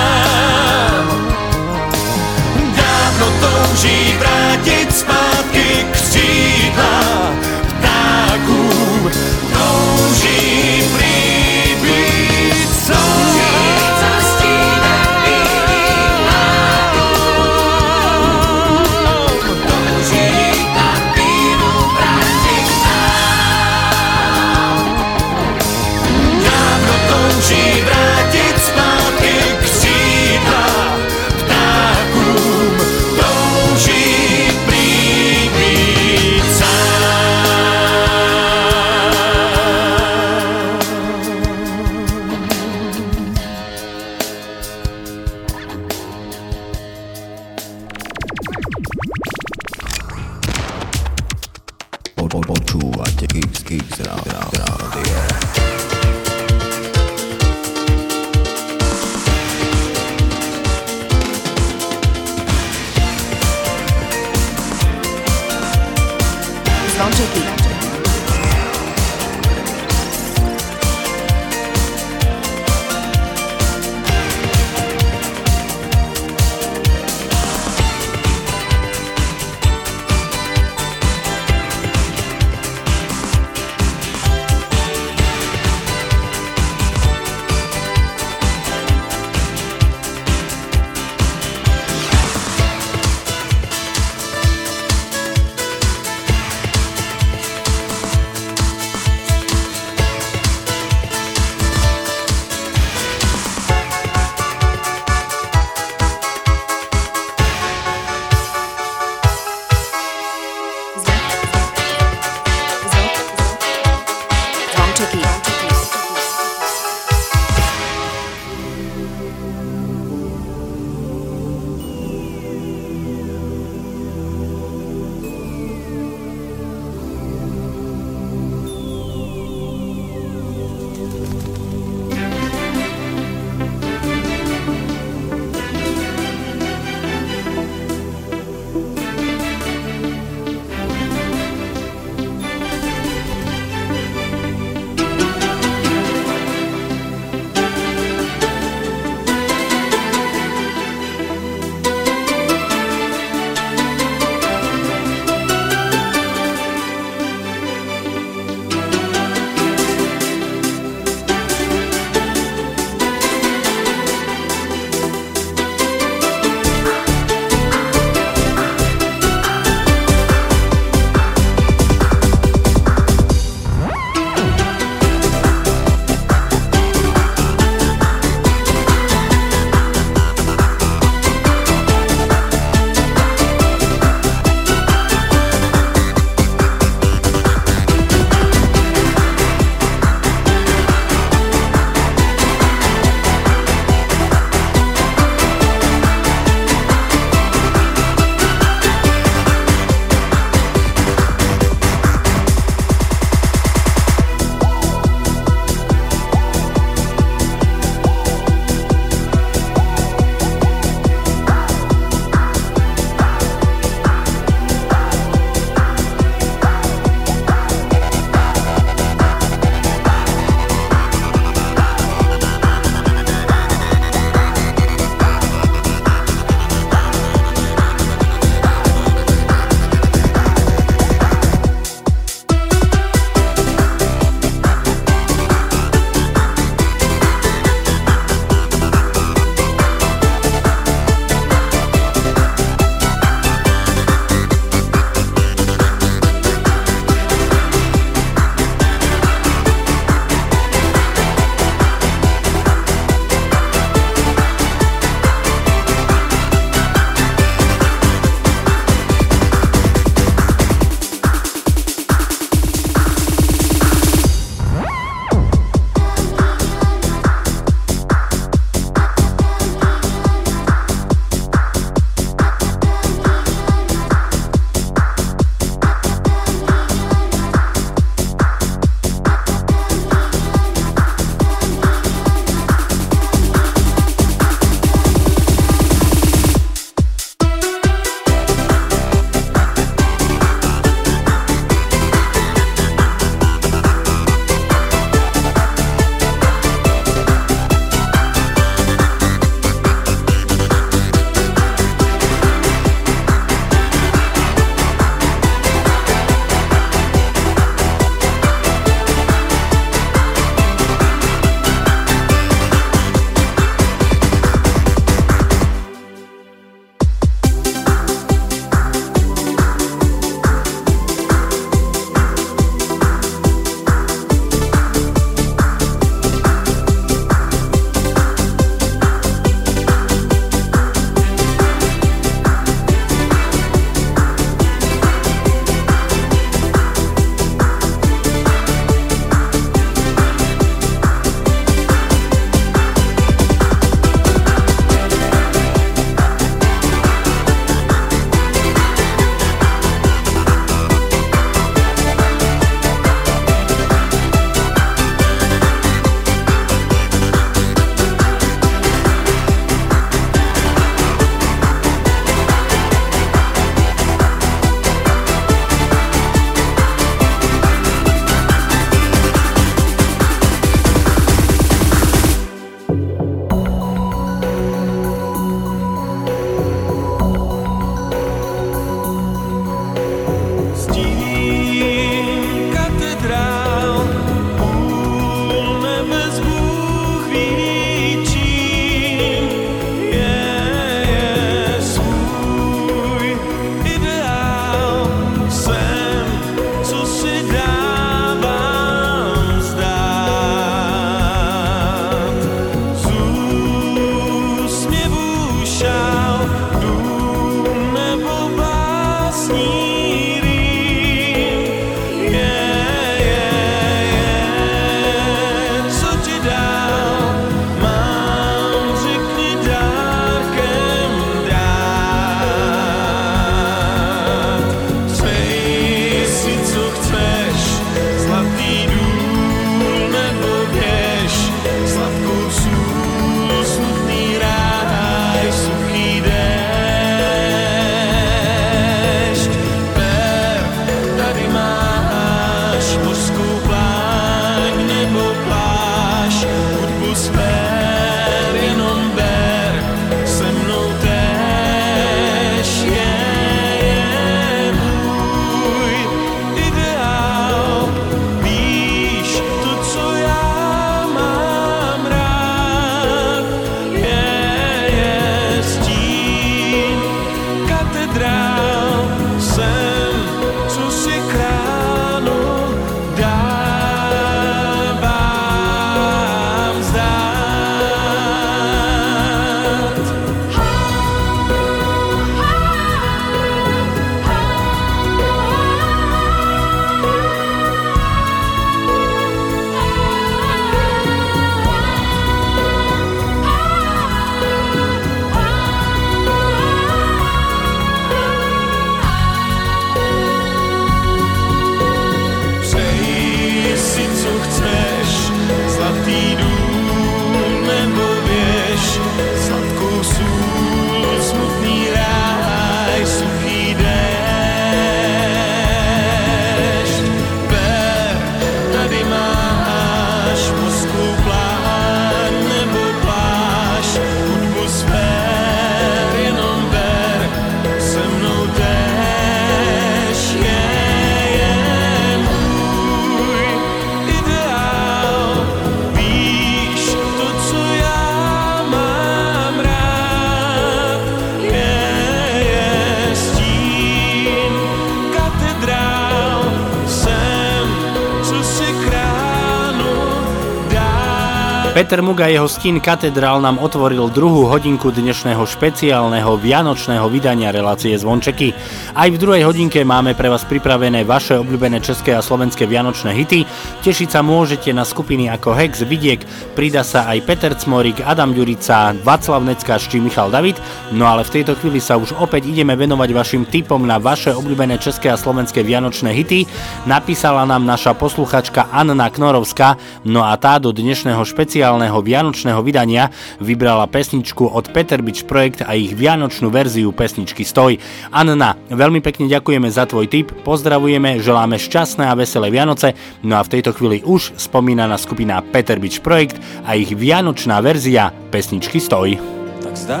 [551.88, 558.52] Peter Muga jeho stín Katedrál nám otvoril druhú hodinku dnešného špeciálneho vianočného vydania relácie Zvončeky.
[558.98, 563.46] Aj v druhej hodinke máme pre vás pripravené vaše obľúbené české a slovenské vianočné hity.
[563.86, 566.18] Tešiť sa môžete na skupiny ako Hex, Vidiek,
[566.58, 570.58] prida sa aj Peter Cmorik, Adam Ďurica, Václav Neckáš či Michal David.
[570.90, 574.82] No ale v tejto chvíli sa už opäť ideme venovať vašim tipom na vaše obľúbené
[574.82, 576.50] české a slovenské vianočné hity.
[576.90, 579.78] Napísala nám naša posluchačka Anna Knorovská,
[580.10, 585.78] no a tá do dnešného špeciálneho vianočného vydania vybrala pesničku od Peter Beach Projekt a
[585.78, 587.78] ich vianočnú verziu pesničky Stoj.
[588.10, 593.44] Anna, veľmi pekne ďakujeme za tvoj tip, pozdravujeme, želáme šťastné a veselé Vianoce, no a
[593.44, 599.20] v tejto chvíli už spomínaná skupina Peter Beach Projekt a ich vianočná verzia pesničky Stoj.
[599.60, 600.00] Tak zdá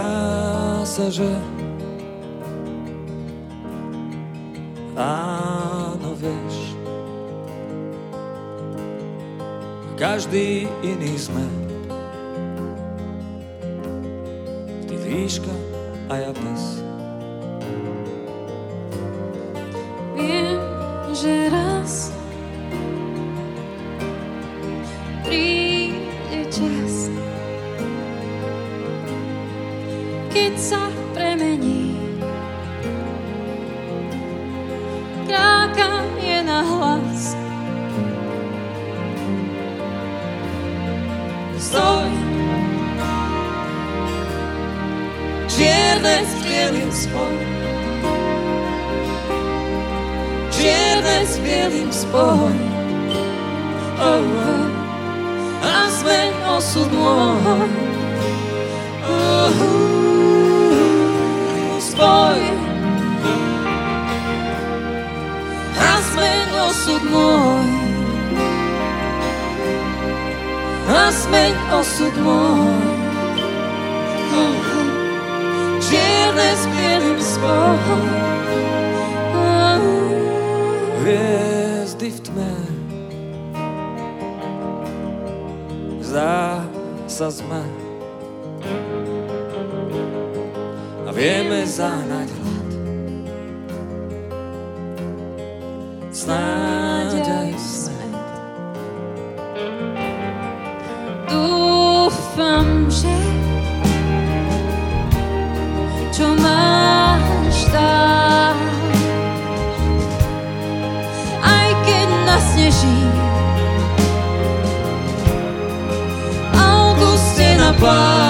[0.88, 1.28] sa, že
[4.96, 6.56] áno, vieš
[10.00, 11.44] každý iný sme
[15.08, 15.52] výška
[16.08, 16.87] a ja bez.
[20.18, 20.58] Viem,
[21.14, 22.10] že raz
[25.22, 27.06] príde čas,
[30.34, 31.94] keď sa premení
[35.30, 37.38] krákanie na hlas.
[41.62, 42.10] Stoj
[45.46, 47.77] Čierne s bielým spoj.
[50.58, 52.50] Čierne s bielým spoj.
[54.02, 54.66] Oh, oh.
[55.62, 57.70] A zmeň osud môj.
[59.06, 59.78] Oh, oh.
[61.78, 62.42] Spoj.
[65.78, 67.62] A zmeň osud môj.
[70.90, 72.98] A zmeň osud môj.
[75.86, 78.26] čierne s bielým spolu.
[81.08, 82.52] Hviezdy v tme.
[86.04, 86.68] Zdá
[87.08, 87.64] sa sme
[91.08, 92.68] A vieme zahnať hlad.
[96.12, 98.28] Snáď aj smet
[101.24, 103.16] Dúfam, že
[106.12, 108.07] čo máš dať.
[117.78, 118.27] supply.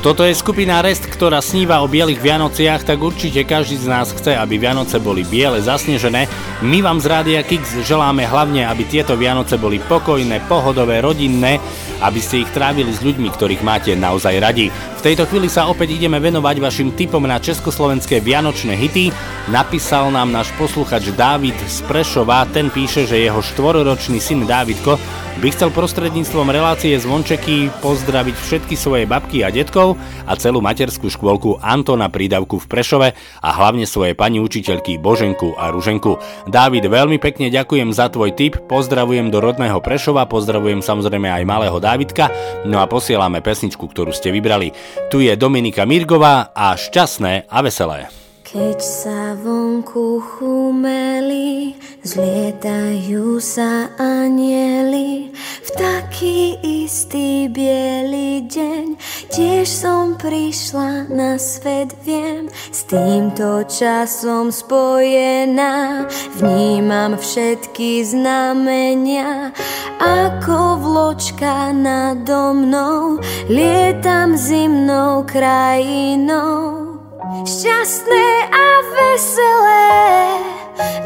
[0.00, 4.32] Toto je skupina Rest, ktorá sníva o bielých Vianociach, tak určite každý z nás chce,
[4.32, 6.24] aby Vianoce boli biele, zasnežené.
[6.64, 11.60] My vám z Rádia Kix želáme hlavne, aby tieto Vianoce boli pokojné, pohodové, rodinné,
[12.00, 14.72] aby ste ich trávili s ľuďmi, ktorých máte naozaj radi.
[14.72, 19.12] V tejto chvíli sa opäť ideme venovať vašim tipom na československé vianočné hity.
[19.52, 24.96] Napísal nám náš posluchač Dávid z Prešova, ten píše, že jeho štvororočný syn Dávidko
[25.40, 29.89] by chcel prostredníctvom relácie Zvončeky pozdraviť všetky svoje babky a detkov
[30.26, 33.08] a celú materskú škôlku Antona Prídavku v Prešove
[33.40, 36.20] a hlavne svoje pani učiteľky Boženku a Ruženku.
[36.50, 41.78] Dávid, veľmi pekne ďakujem za tvoj tip, pozdravujem do rodného Prešova, pozdravujem samozrejme aj malého
[41.80, 42.28] Dávidka,
[42.68, 44.76] no a posielame pesničku, ktorú ste vybrali.
[45.08, 48.19] Tu je Dominika Mirgová a šťastné a veselé.
[48.50, 58.98] Keď sa vonku chumeli, zlietajú sa anieli, v taký istý biely deň,
[59.30, 66.10] tiež som prišla na svet, viem, s týmto časom spojená,
[66.42, 69.54] vnímam všetky znamenia,
[70.02, 76.89] ako vločka nado mnou, lietam zimnou krajinou.
[77.30, 79.86] Šťastné a veselé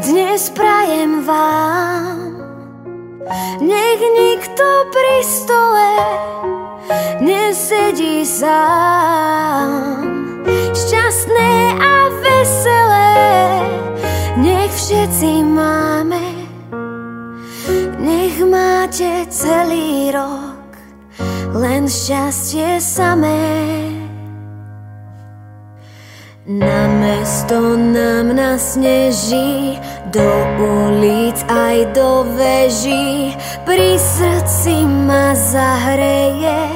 [0.09, 2.17] dnes prajem vám.
[3.61, 5.93] Nech nikto pri stole
[7.21, 9.69] nesedí sám.
[10.73, 13.13] Šťastné a veselé
[14.41, 16.25] nech všetci máme.
[18.01, 20.73] Nech máte celý rok
[21.53, 24.04] len šťastie samé.
[26.45, 29.81] Na mesto nám nasneží,
[30.13, 30.29] do
[30.61, 33.33] ulic aj do veží,
[33.65, 36.69] pri srdci ma zahreje,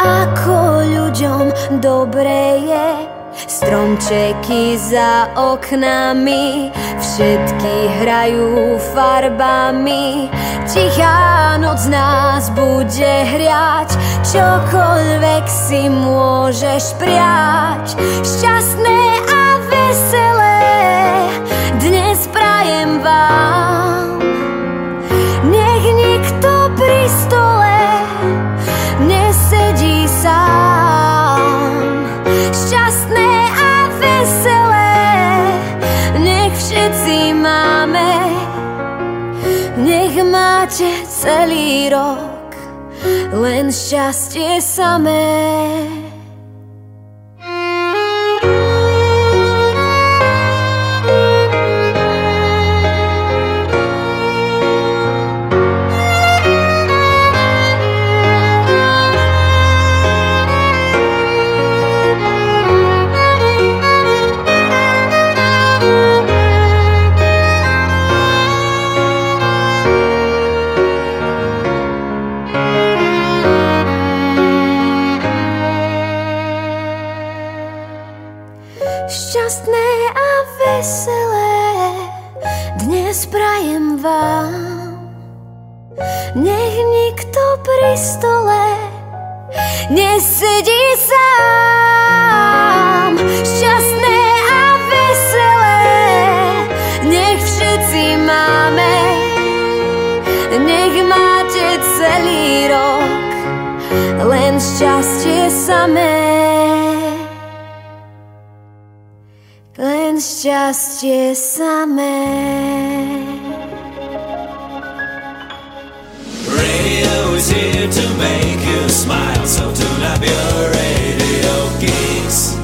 [0.00, 1.44] ako ľuďom
[1.84, 3.11] dobre je.
[3.32, 6.68] Stromčeky za oknami,
[7.00, 10.28] všetky hrajú farbami.
[10.68, 13.90] Tichá noc nás bude hriať,
[14.28, 17.98] čokoľvek si môžeš priať.
[18.22, 20.60] Šťastné a veselé
[21.82, 23.71] dnes prajem vám.
[36.82, 38.10] Všetci máme.
[39.86, 42.50] Nech máte celý rok
[43.38, 45.22] len šťastie samé.
[87.82, 88.62] Pri stole
[89.90, 92.38] nesedí sám.
[93.42, 95.82] Šťastné a veselé,
[97.10, 98.94] nech všetci máme.
[100.62, 103.34] Nech máte celý rok
[104.30, 106.22] len šťastie samé.
[109.74, 112.30] Len šťastie samé.
[117.92, 122.56] To make you smile, so tune up your radio geeks.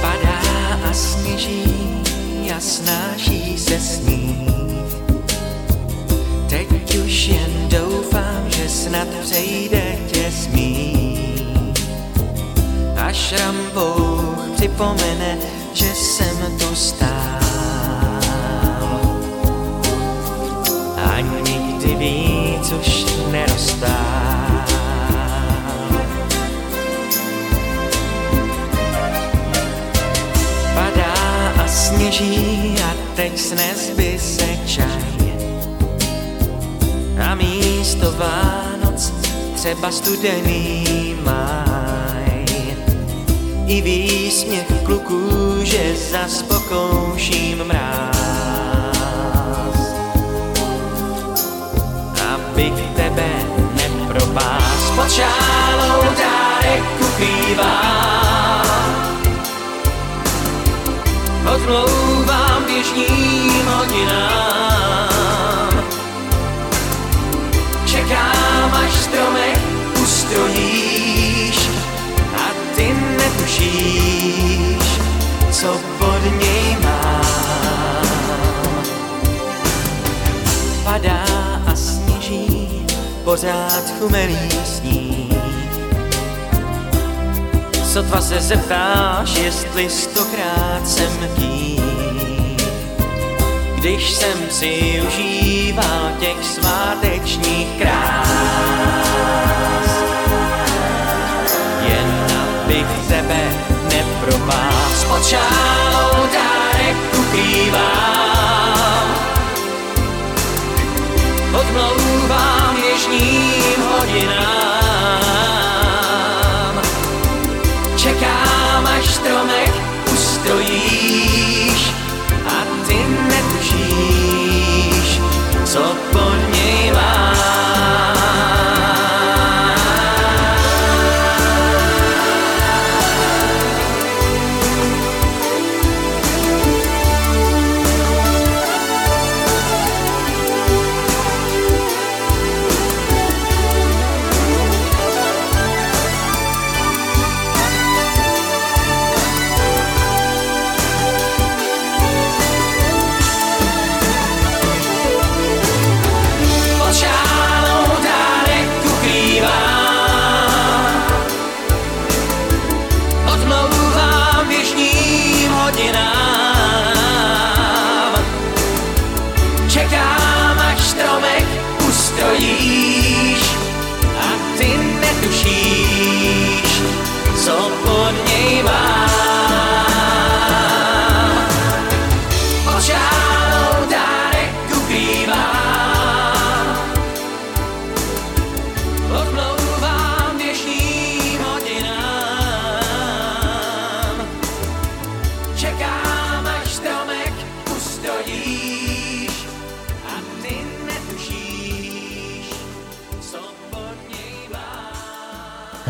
[0.00, 0.40] Padá
[0.88, 4.50] a sněží a snáší se sníh.
[6.48, 9.85] Teď už jen doufám, že snad přejde
[13.16, 15.38] Až Rambouch připomene,
[15.72, 17.40] že jsem tu stál.
[20.96, 24.64] A nikdy víc už nerostál.
[30.74, 31.14] Padá
[31.64, 35.34] a sněží a teď snesby se čaj.
[37.30, 39.12] A místo Vánoc
[39.54, 41.75] třeba studený máj.
[43.66, 45.28] I výsměch kluků,
[45.62, 48.16] že zas pokouším mráz.
[52.34, 53.28] Abych tebe
[53.74, 58.06] nepropás pod šálou dárek ukrývám.
[61.54, 64.36] Odmlouvám běžným hodinám
[67.86, 69.58] Čekám, až stromek
[70.02, 71.15] ustrojíš A
[72.76, 75.00] ty netušíš,
[75.50, 78.06] co pod něj mám
[80.84, 81.24] Padá
[81.66, 82.86] a sněží,
[83.24, 85.16] pořád chumelý sníh
[87.96, 92.56] Sotva se zeptáš, jestli stokrát jsem tím.
[93.76, 98.95] Když jsem si užíval těch svátečních krás.
[103.08, 103.50] Tebe
[103.90, 109.06] nepropás, pod šálou dárek ukrývám.
[111.54, 114.46] Odmlouvám ježním hodinám.
[117.96, 119.74] Čekám, až stromek
[120.12, 121.92] ustrojíš
[122.46, 122.56] a
[122.86, 125.20] ty netušíš,
[125.64, 126.45] co pod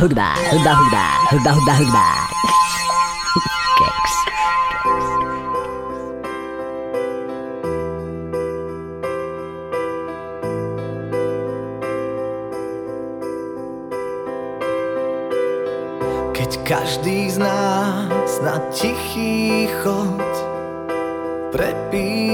[0.06, 1.04] Hudba, hudba, hudba,
[1.34, 2.06] hudba, hudba, hudba.
[3.74, 4.14] Keks.
[16.38, 20.22] Keď každý z nás na tichý chod
[21.50, 22.25] prepína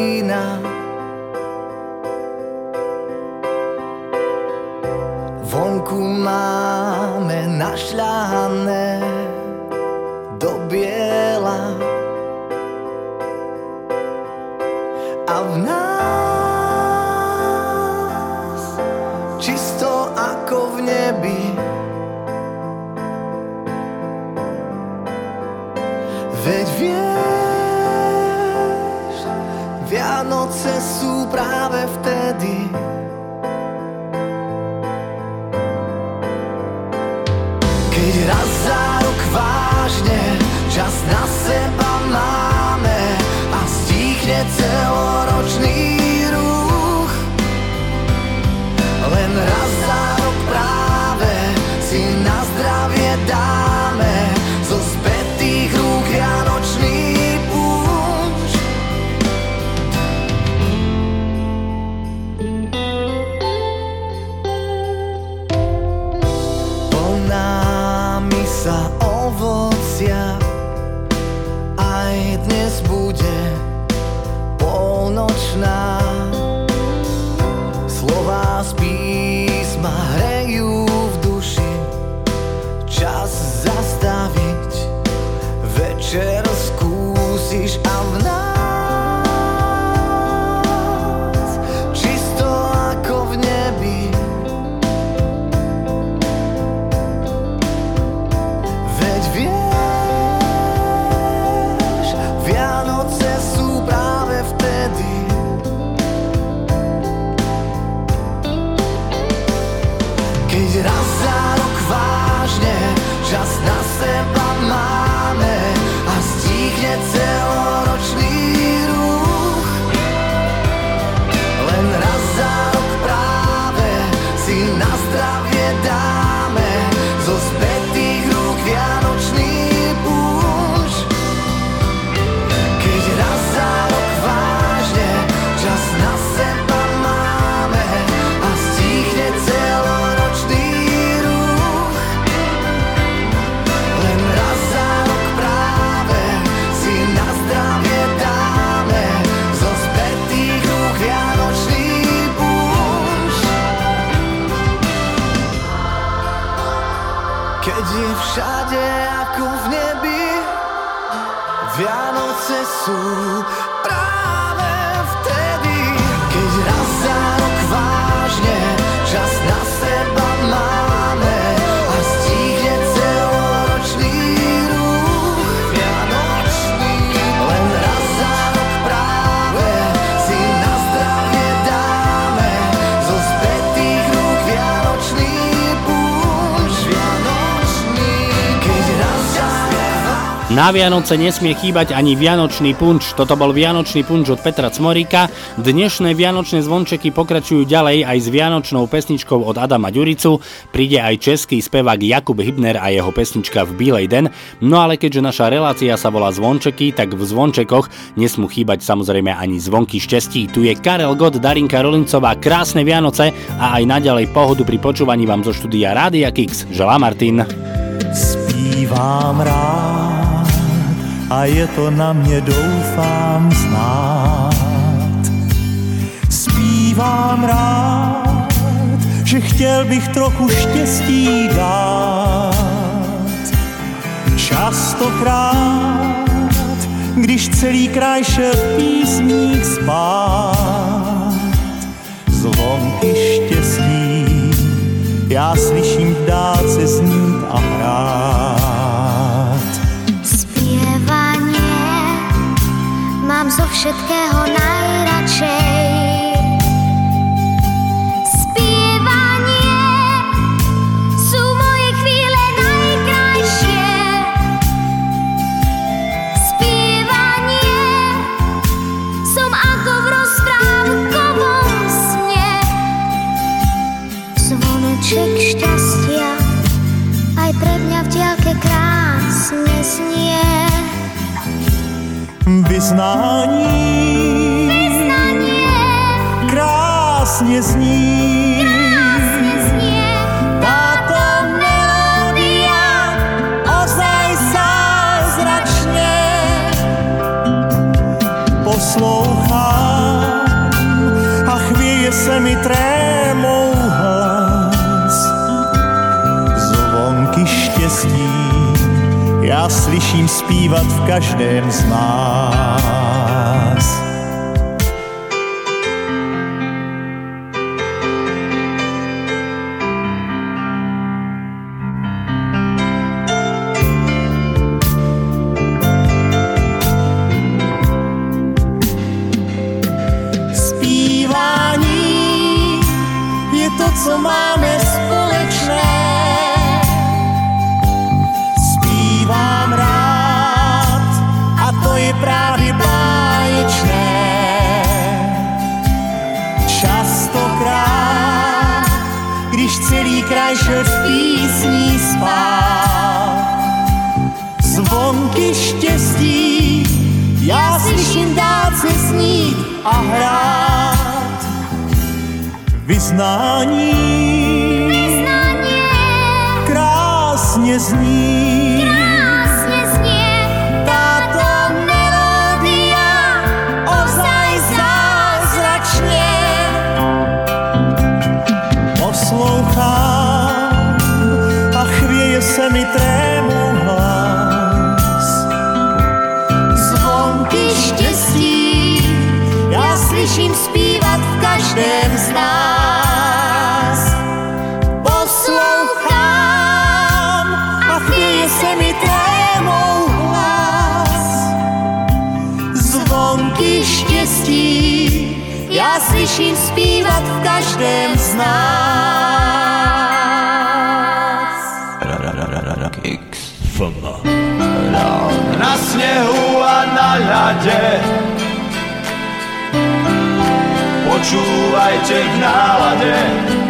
[190.53, 193.17] Na Vianoce nesmie chýbať ani Vianočný punč.
[193.17, 195.33] Toto bol Vianočný punč od Petra Cmoríka.
[195.57, 200.45] Dnešné Vianočné zvončeky pokračujú ďalej aj s Vianočnou pesničkou od Adama Ďuricu.
[200.69, 204.29] Príde aj český spevák Jakub Hybner a jeho pesnička v Bílej den.
[204.61, 207.89] No ale keďže naša relácia sa volá Zvončeky, tak v Zvončekoch
[208.21, 210.53] nesmú chýbať samozrejme ani zvonky šťastí.
[210.53, 215.49] Tu je Karel Gott, Darinka Rolincová, krásne Vianoce a aj naďalej pohodu pri počúvaní vám
[215.49, 216.69] zo štúdia Rádia Kix.
[216.69, 217.41] Želá Martin.
[218.13, 220.22] Zpívám rád
[221.33, 224.53] a je to na mě doufám znát.
[226.31, 228.55] Zpívám rád,
[229.25, 232.55] že chtěl bych trochu štěstí dát.
[234.37, 236.31] Častokrát,
[237.15, 241.33] když celý kraj šel v písních spát,
[242.27, 244.53] zvonky štěstí
[245.29, 248.62] já slyším v dálce znít a hrát.
[253.53, 256.02] Zo všetkého najradšej.
[282.61, 283.49] Vyznání,
[286.51, 288.42] krásně zní.
[310.13, 312.93] tuším zpívat v každém z nás.
[330.69, 332.01] Zpívání
[333.53, 336.02] je to, co máme společné.
[350.73, 353.29] večer v písni spal.
[354.63, 356.83] Zvonky štěstí
[357.41, 361.47] já slyším dát se snít a hrát.
[362.87, 363.93] Vyznání,
[364.89, 365.83] Vyznání.
[366.67, 368.62] krásně zní.
[414.03, 417.83] Na snehu a na ľade.
[421.07, 423.62] Počúvajte k nálade.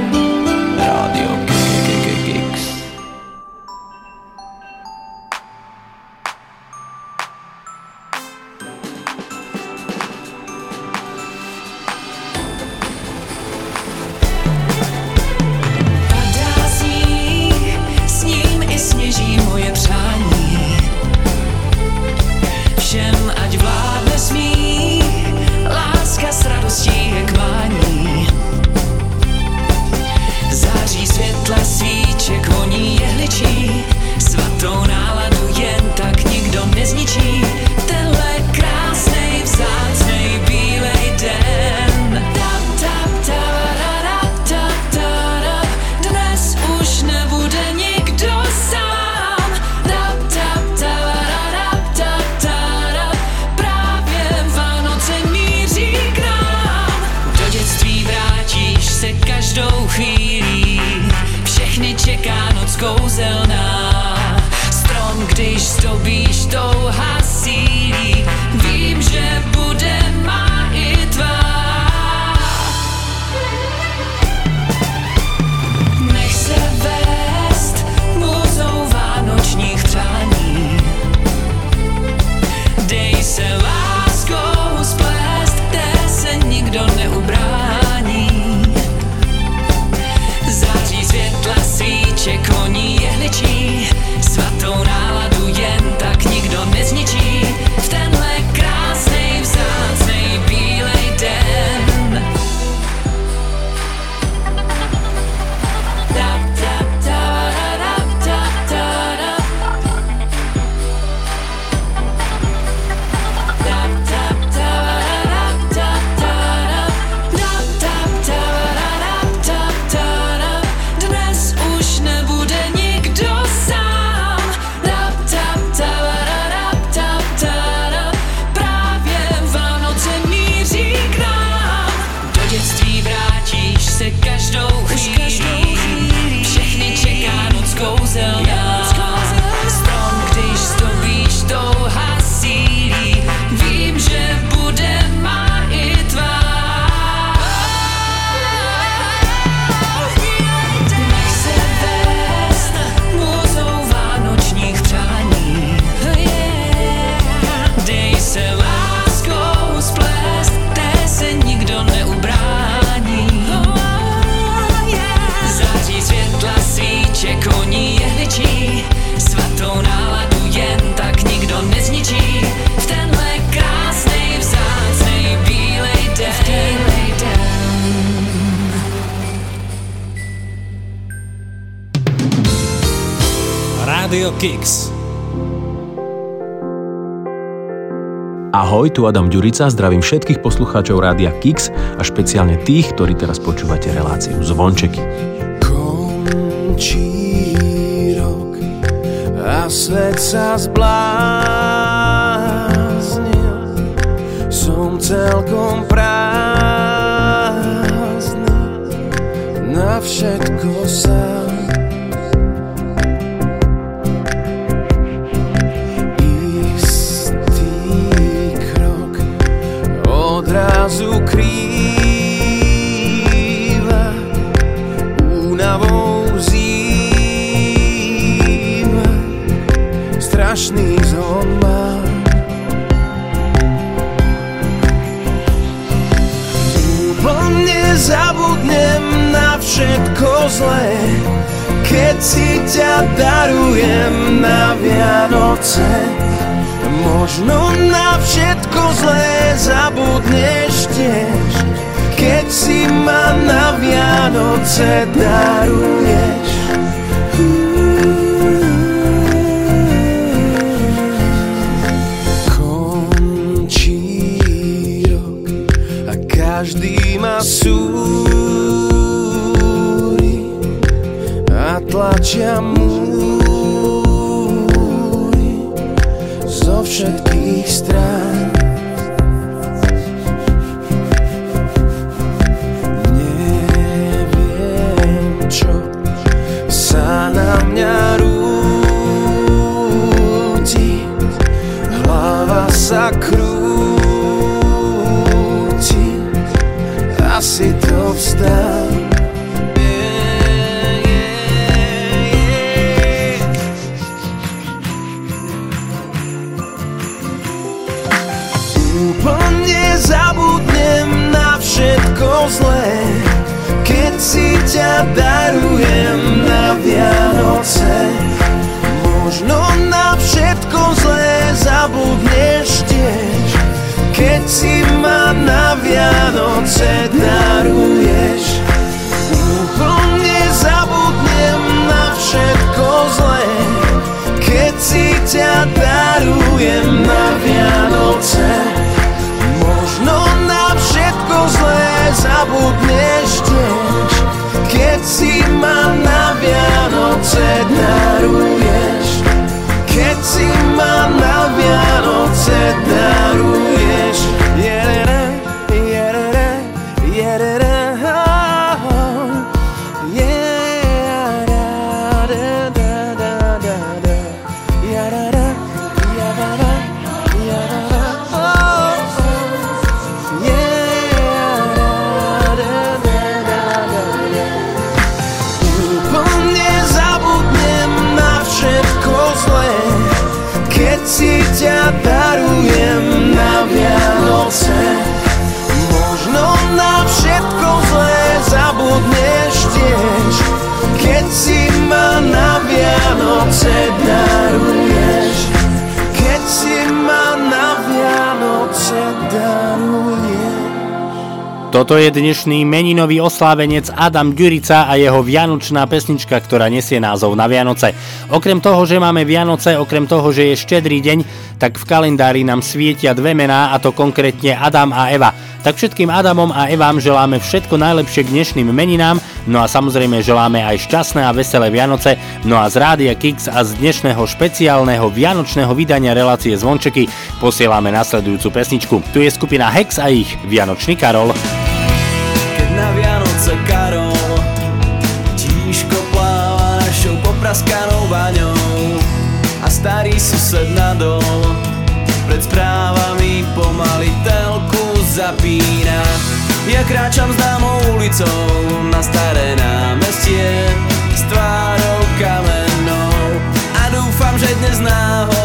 [188.92, 194.36] tu Adam Ďurica, zdravím všetkých poslucháčov Rádia Kix a špeciálne tých, ktorí teraz počúvate reláciu
[194.44, 195.00] Zvončeky.
[195.64, 197.08] Končí
[198.20, 198.60] rok
[199.40, 200.92] a svet sa zbláznil,
[204.52, 206.52] som celkom prázdny,
[209.72, 211.31] na všetko sa
[254.62, 255.91] conceder o
[402.02, 407.94] je dnešný meninový oslávenec Adam Ďurica a jeho vianočná pesnička, ktorá nesie názov na Vianoce.
[408.26, 411.18] Okrem toho, že máme Vianoce, okrem toho, že je štedrý deň,
[411.62, 415.30] tak v kalendári nám svietia dve mená a to konkrétne Adam a Eva.
[415.62, 420.58] Tak všetkým Adamom a Evám želáme všetko najlepšie k dnešným meninám, no a samozrejme želáme
[420.58, 425.70] aj šťastné a veselé Vianoce, no a z Rádia Kix a z dnešného špeciálneho vianočného
[425.70, 427.06] vydania relácie Zvončeky
[427.38, 428.96] posielame nasledujúcu pesničku.
[429.14, 431.30] Tu je skupina Hex a ich Vianočný Karol.
[446.92, 450.68] Kráčam známou ulicou na staré námestie
[451.16, 453.40] S tvárou kamenou.
[453.80, 455.41] A dúfam, že dnes náhodou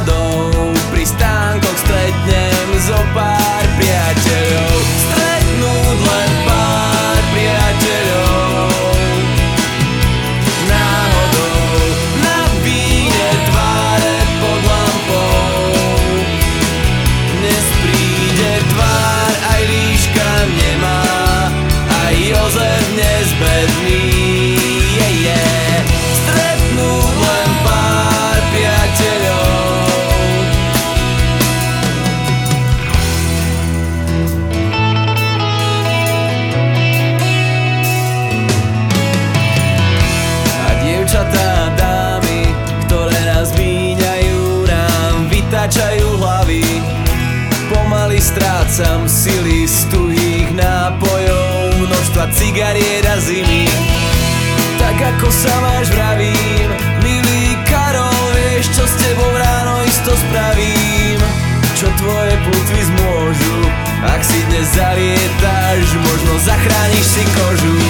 [55.17, 56.69] ako sa máš vravím?
[57.01, 61.17] Milý Karol, vieš čo s tebou ráno isto spravím?
[61.73, 63.57] Čo tvoje plutvy zmôžu
[64.05, 67.86] Ak si dnes zarietáš, možno zachrániš si kožu.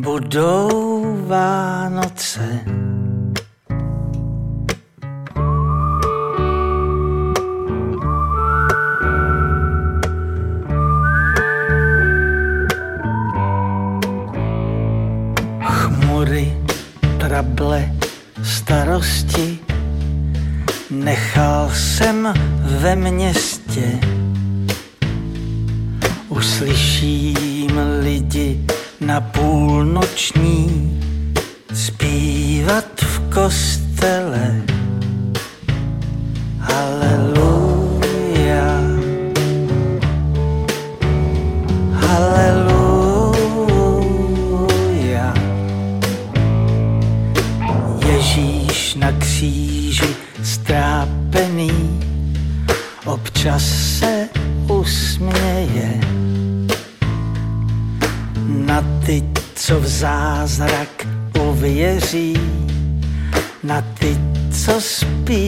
[0.00, 2.60] budou Vánoce.
[15.60, 16.58] Chmury,
[17.18, 17.92] trable,
[18.42, 19.58] starosti,
[20.90, 22.34] nechal jsem
[22.80, 24.00] ve městě.
[26.28, 28.65] Uslyším lidi,
[29.06, 30.92] na půlnoční
[31.74, 33.75] zpívat v kost
[63.76, 64.18] not bit
[64.50, 65.45] so speed.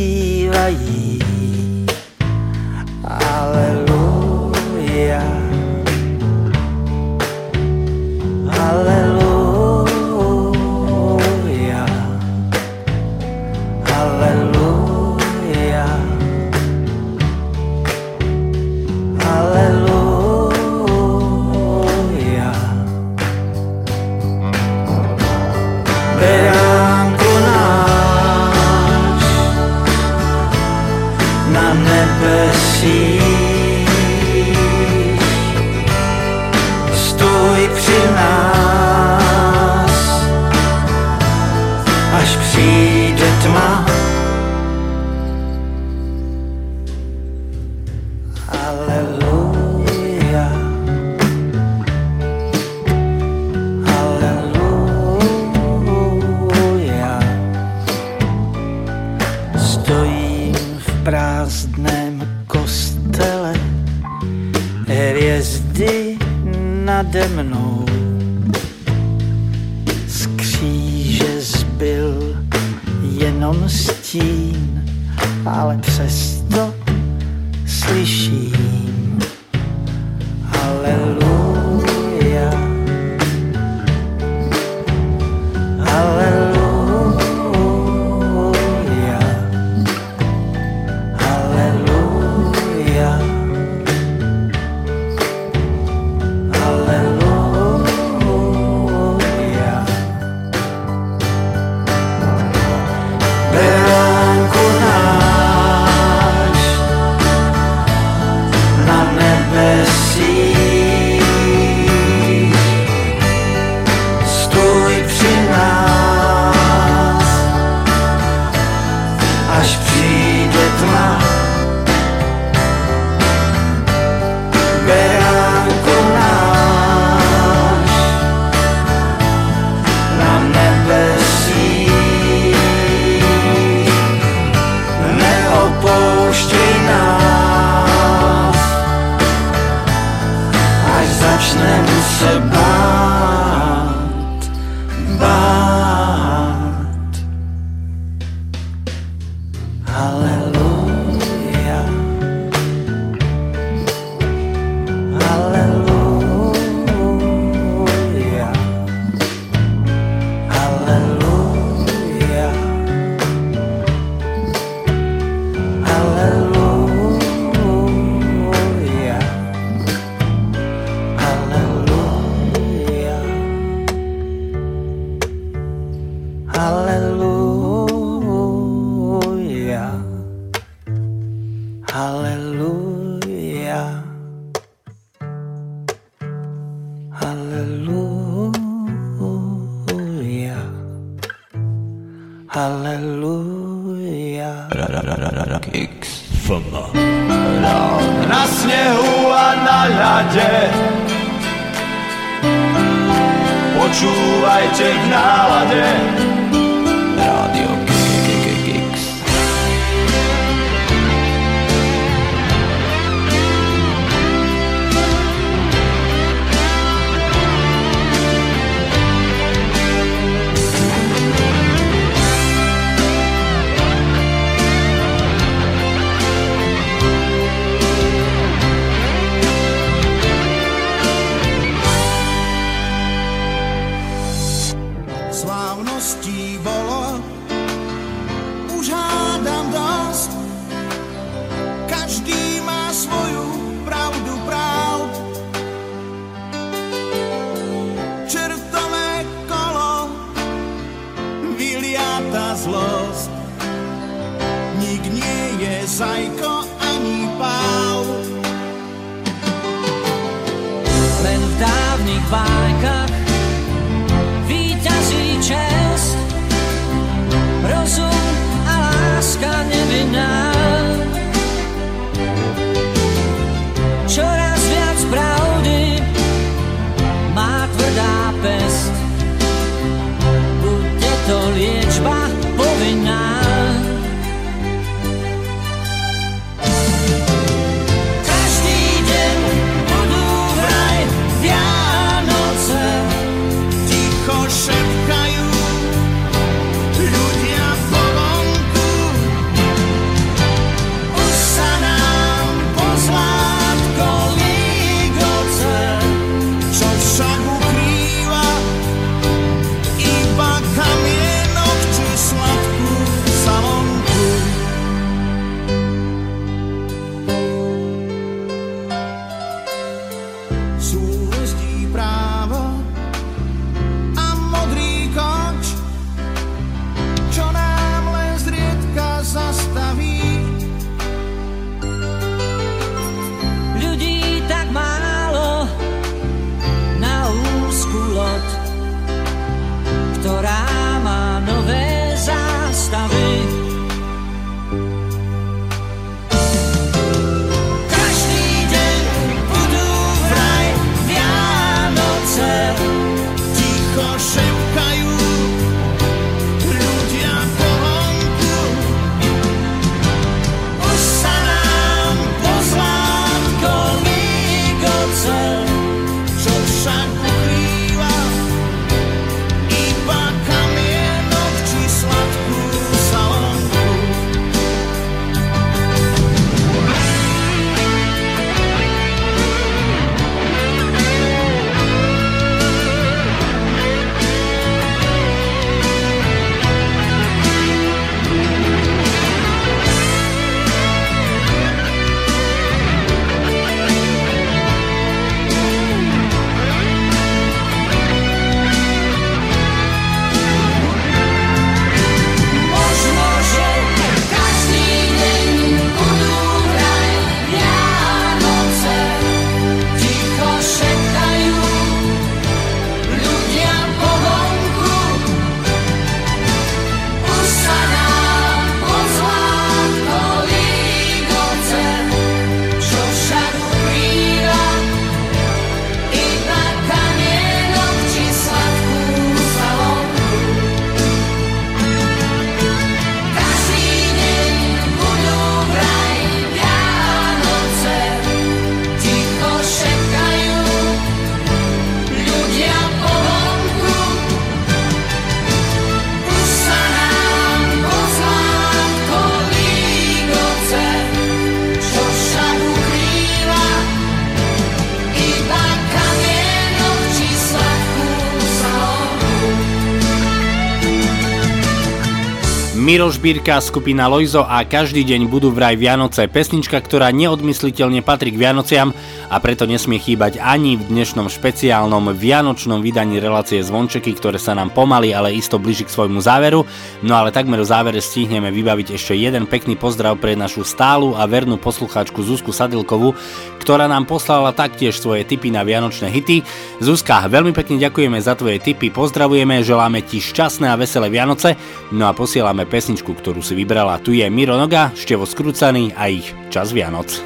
[462.98, 466.26] Miro Žbírka, skupina Lojzo a každý deň budú vraj Vianoce.
[466.26, 468.90] Pesnička, ktorá neodmysliteľne patrí k Vianociam
[469.30, 474.74] a preto nesmie chýbať ani v dnešnom špeciálnom vianočnom vydaní relácie Zvončeky, ktoré sa nám
[474.74, 476.66] pomaly, ale isto blíži k svojmu záveru.
[477.06, 481.22] No ale takmer v závere stihneme vybaviť ešte jeden pekný pozdrav pre našu stálu a
[481.30, 483.14] vernú poslucháčku Zuzku Sadilkovú,
[483.62, 486.42] ktorá nám poslala taktiež svoje tipy na vianočné hity.
[486.82, 491.54] Zuzka, veľmi pekne ďakujeme za tvoje tipy, pozdravujeme, želáme ti šťastné a veselé Vianoce,
[491.94, 494.00] no a posielame pesničku, ktorú si vybrala.
[494.00, 497.20] Tu je Miro Noga, Števo Skrúcaný a ich Čas Vianoc.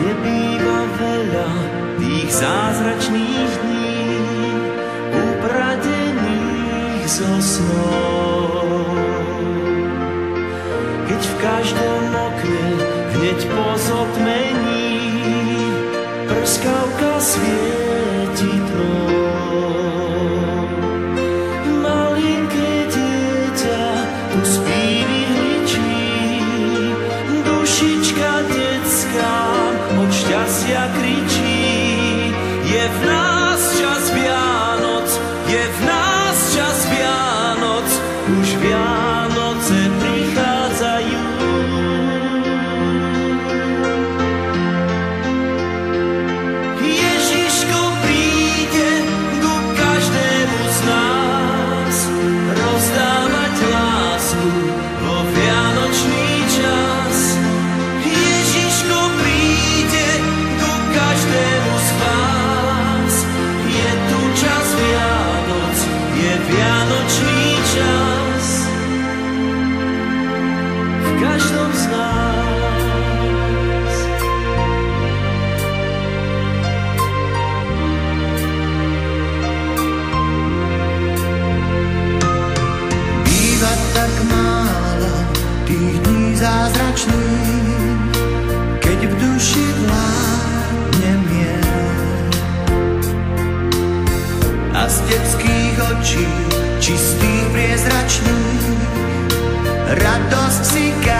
[0.00, 1.48] Nebýva veľa
[2.00, 4.00] tých zázračných dní
[5.12, 8.64] upradených zo snov.
[11.04, 12.64] Keď v každom okne
[13.12, 14.88] hneď po zotmení
[16.32, 17.89] prskavka svieti
[29.12, 29.39] sky.
[95.90, 96.26] Očí,
[96.78, 98.64] čistých priezračných,
[99.98, 101.19] radosť si každý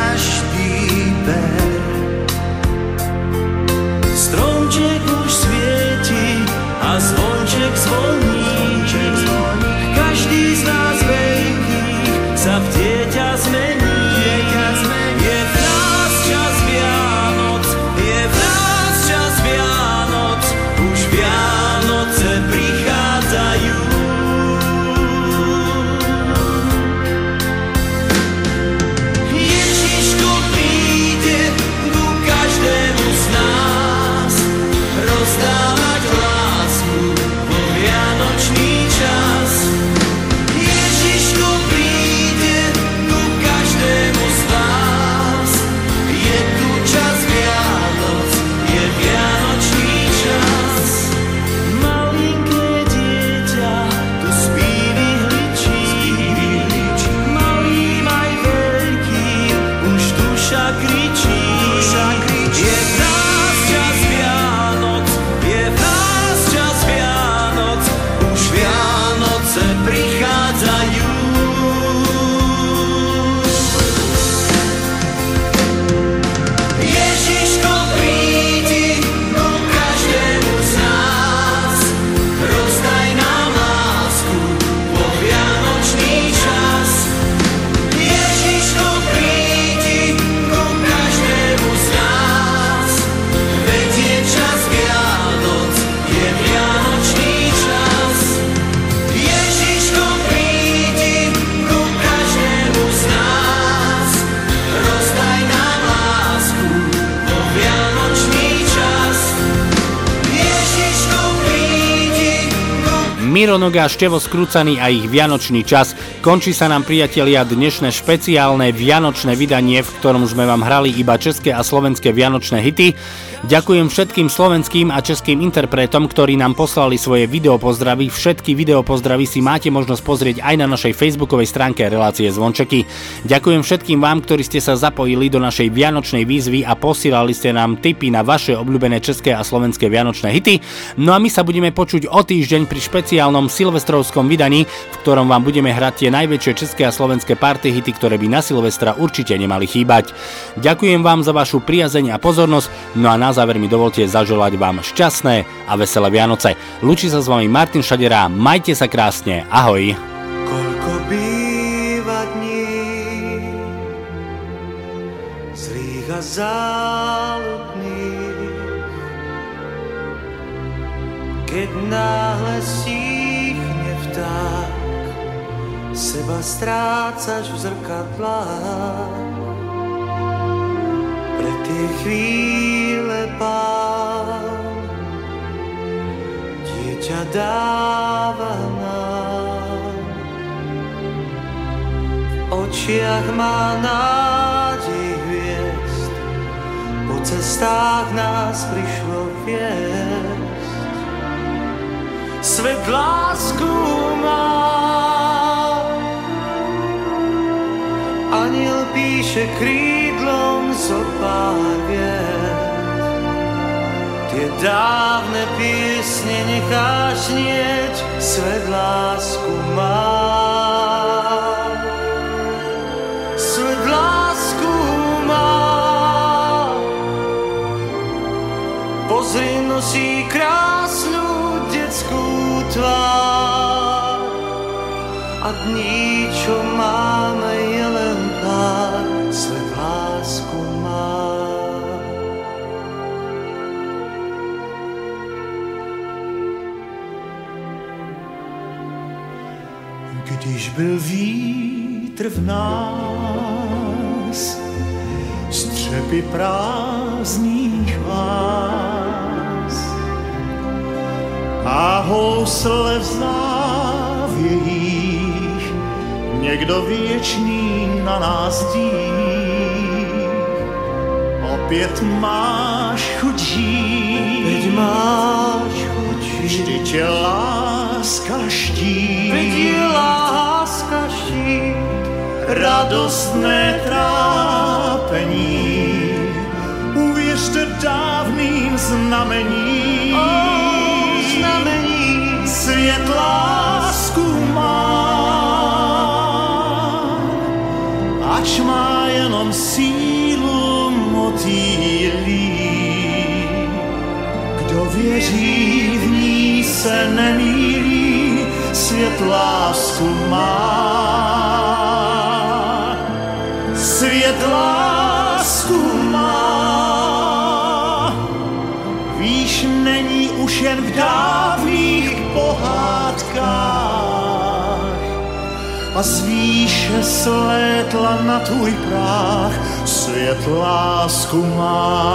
[113.57, 115.97] Noga, Števo Skrúcaný a ich Vianočný čas.
[116.21, 121.51] Končí sa nám, priatelia, dnešné špeciálne Vianočné vydanie, v ktorom sme vám hrali iba české
[121.51, 122.95] a slovenské Vianočné hity.
[123.41, 128.13] Ďakujem všetkým slovenským a českým interpretom, ktorí nám poslali svoje videopozdravy.
[128.13, 132.85] Všetky videopozdravy si máte možnosť pozrieť aj na našej facebookovej stránke relácie Zvončeky.
[133.25, 137.81] Ďakujem všetkým vám, ktorí ste sa zapojili do našej Vianočnej výzvy a posielali ste nám
[137.81, 140.61] tipy na vaše obľúbené české a slovenské Vianočné hity.
[141.01, 145.49] No a my sa budeme počuť o týždeň pri špeciálnom silvestrovskom vydaní, v ktorom vám
[145.49, 149.65] budeme hrať tie najväčšie české a slovenské party hity, ktoré by na Silvestra určite nemali
[149.65, 150.13] chýbať.
[150.61, 154.59] Ďakujem vám za vašu priazeň a pozornosť, no a na na záver mi dovolte zaželať
[154.59, 156.59] vám šťastné a veselé Vianoce.
[156.83, 159.95] Lučí sa s vami Martin Šadera, majte sa krásne, ahoj.
[160.51, 163.55] Koľko býva dní
[165.55, 167.71] zlých a záludných,
[171.47, 174.75] keď náhle síchne vták,
[175.95, 179.40] seba strácaš v zrkadlách.
[181.51, 184.55] Tie chvíle pán
[186.63, 189.95] dieťa dáva nám.
[192.51, 196.15] V očiach má nádej hviezd,
[197.07, 200.67] po cestách nás prišlo viesť.
[202.43, 203.75] Svet lásku
[204.23, 204.59] má,
[208.35, 210.00] aniel píše krídlom
[210.81, 212.61] zo pár viet.
[214.33, 220.09] Tie dávne piesne necháš znieť, svet lásku má.
[223.37, 224.73] Svet lásku
[225.29, 225.53] má.
[229.05, 232.25] Pozri, nosí krásnu detskú
[232.73, 234.23] tvár
[235.45, 237.10] a dní, čo máme,
[250.81, 253.81] byl vítr v nás,
[255.51, 259.75] střepy prázdných vás
[261.65, 263.03] a housle v
[264.23, 264.55] závějích,
[266.41, 268.91] někdo věčný na nás dí.
[271.55, 279.35] Opět máš chuť žít, máš chuť vždyť je láska štít.
[279.35, 280.60] Je láska
[282.49, 285.51] radostné trápení.
[286.95, 290.13] Uvěřte dávným znamení.
[290.15, 290.17] O,
[291.37, 291.91] znamení.
[292.47, 294.25] Svět lásku
[294.55, 295.11] má,
[298.37, 302.71] ač má jenom sílu motýlí.
[304.59, 308.39] Kdo věří v ní se nemýlí,
[308.73, 311.40] svět lásku má.
[320.61, 323.33] Už jen v dávných pohádkách.
[325.97, 329.57] A z výše slétla na tvůj práh,
[329.89, 332.11] svět lásku má.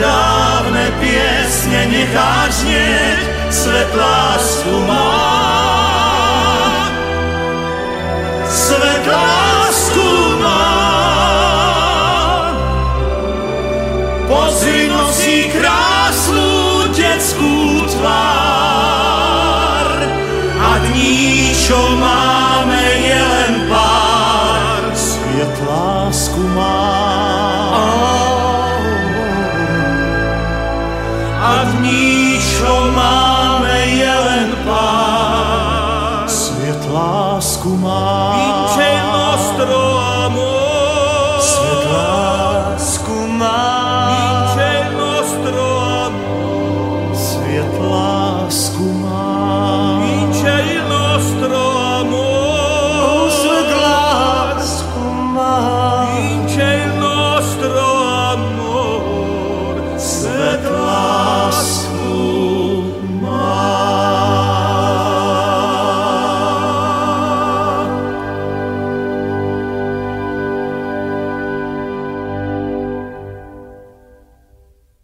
[0.00, 5.10] Dávne piesne necháš znieť, svet lásku má.
[8.48, 10.10] Svet lásku
[10.42, 10.66] má.
[14.24, 19.86] Pozri nosí krásnu detskú tvár
[20.58, 21.78] a dní, čo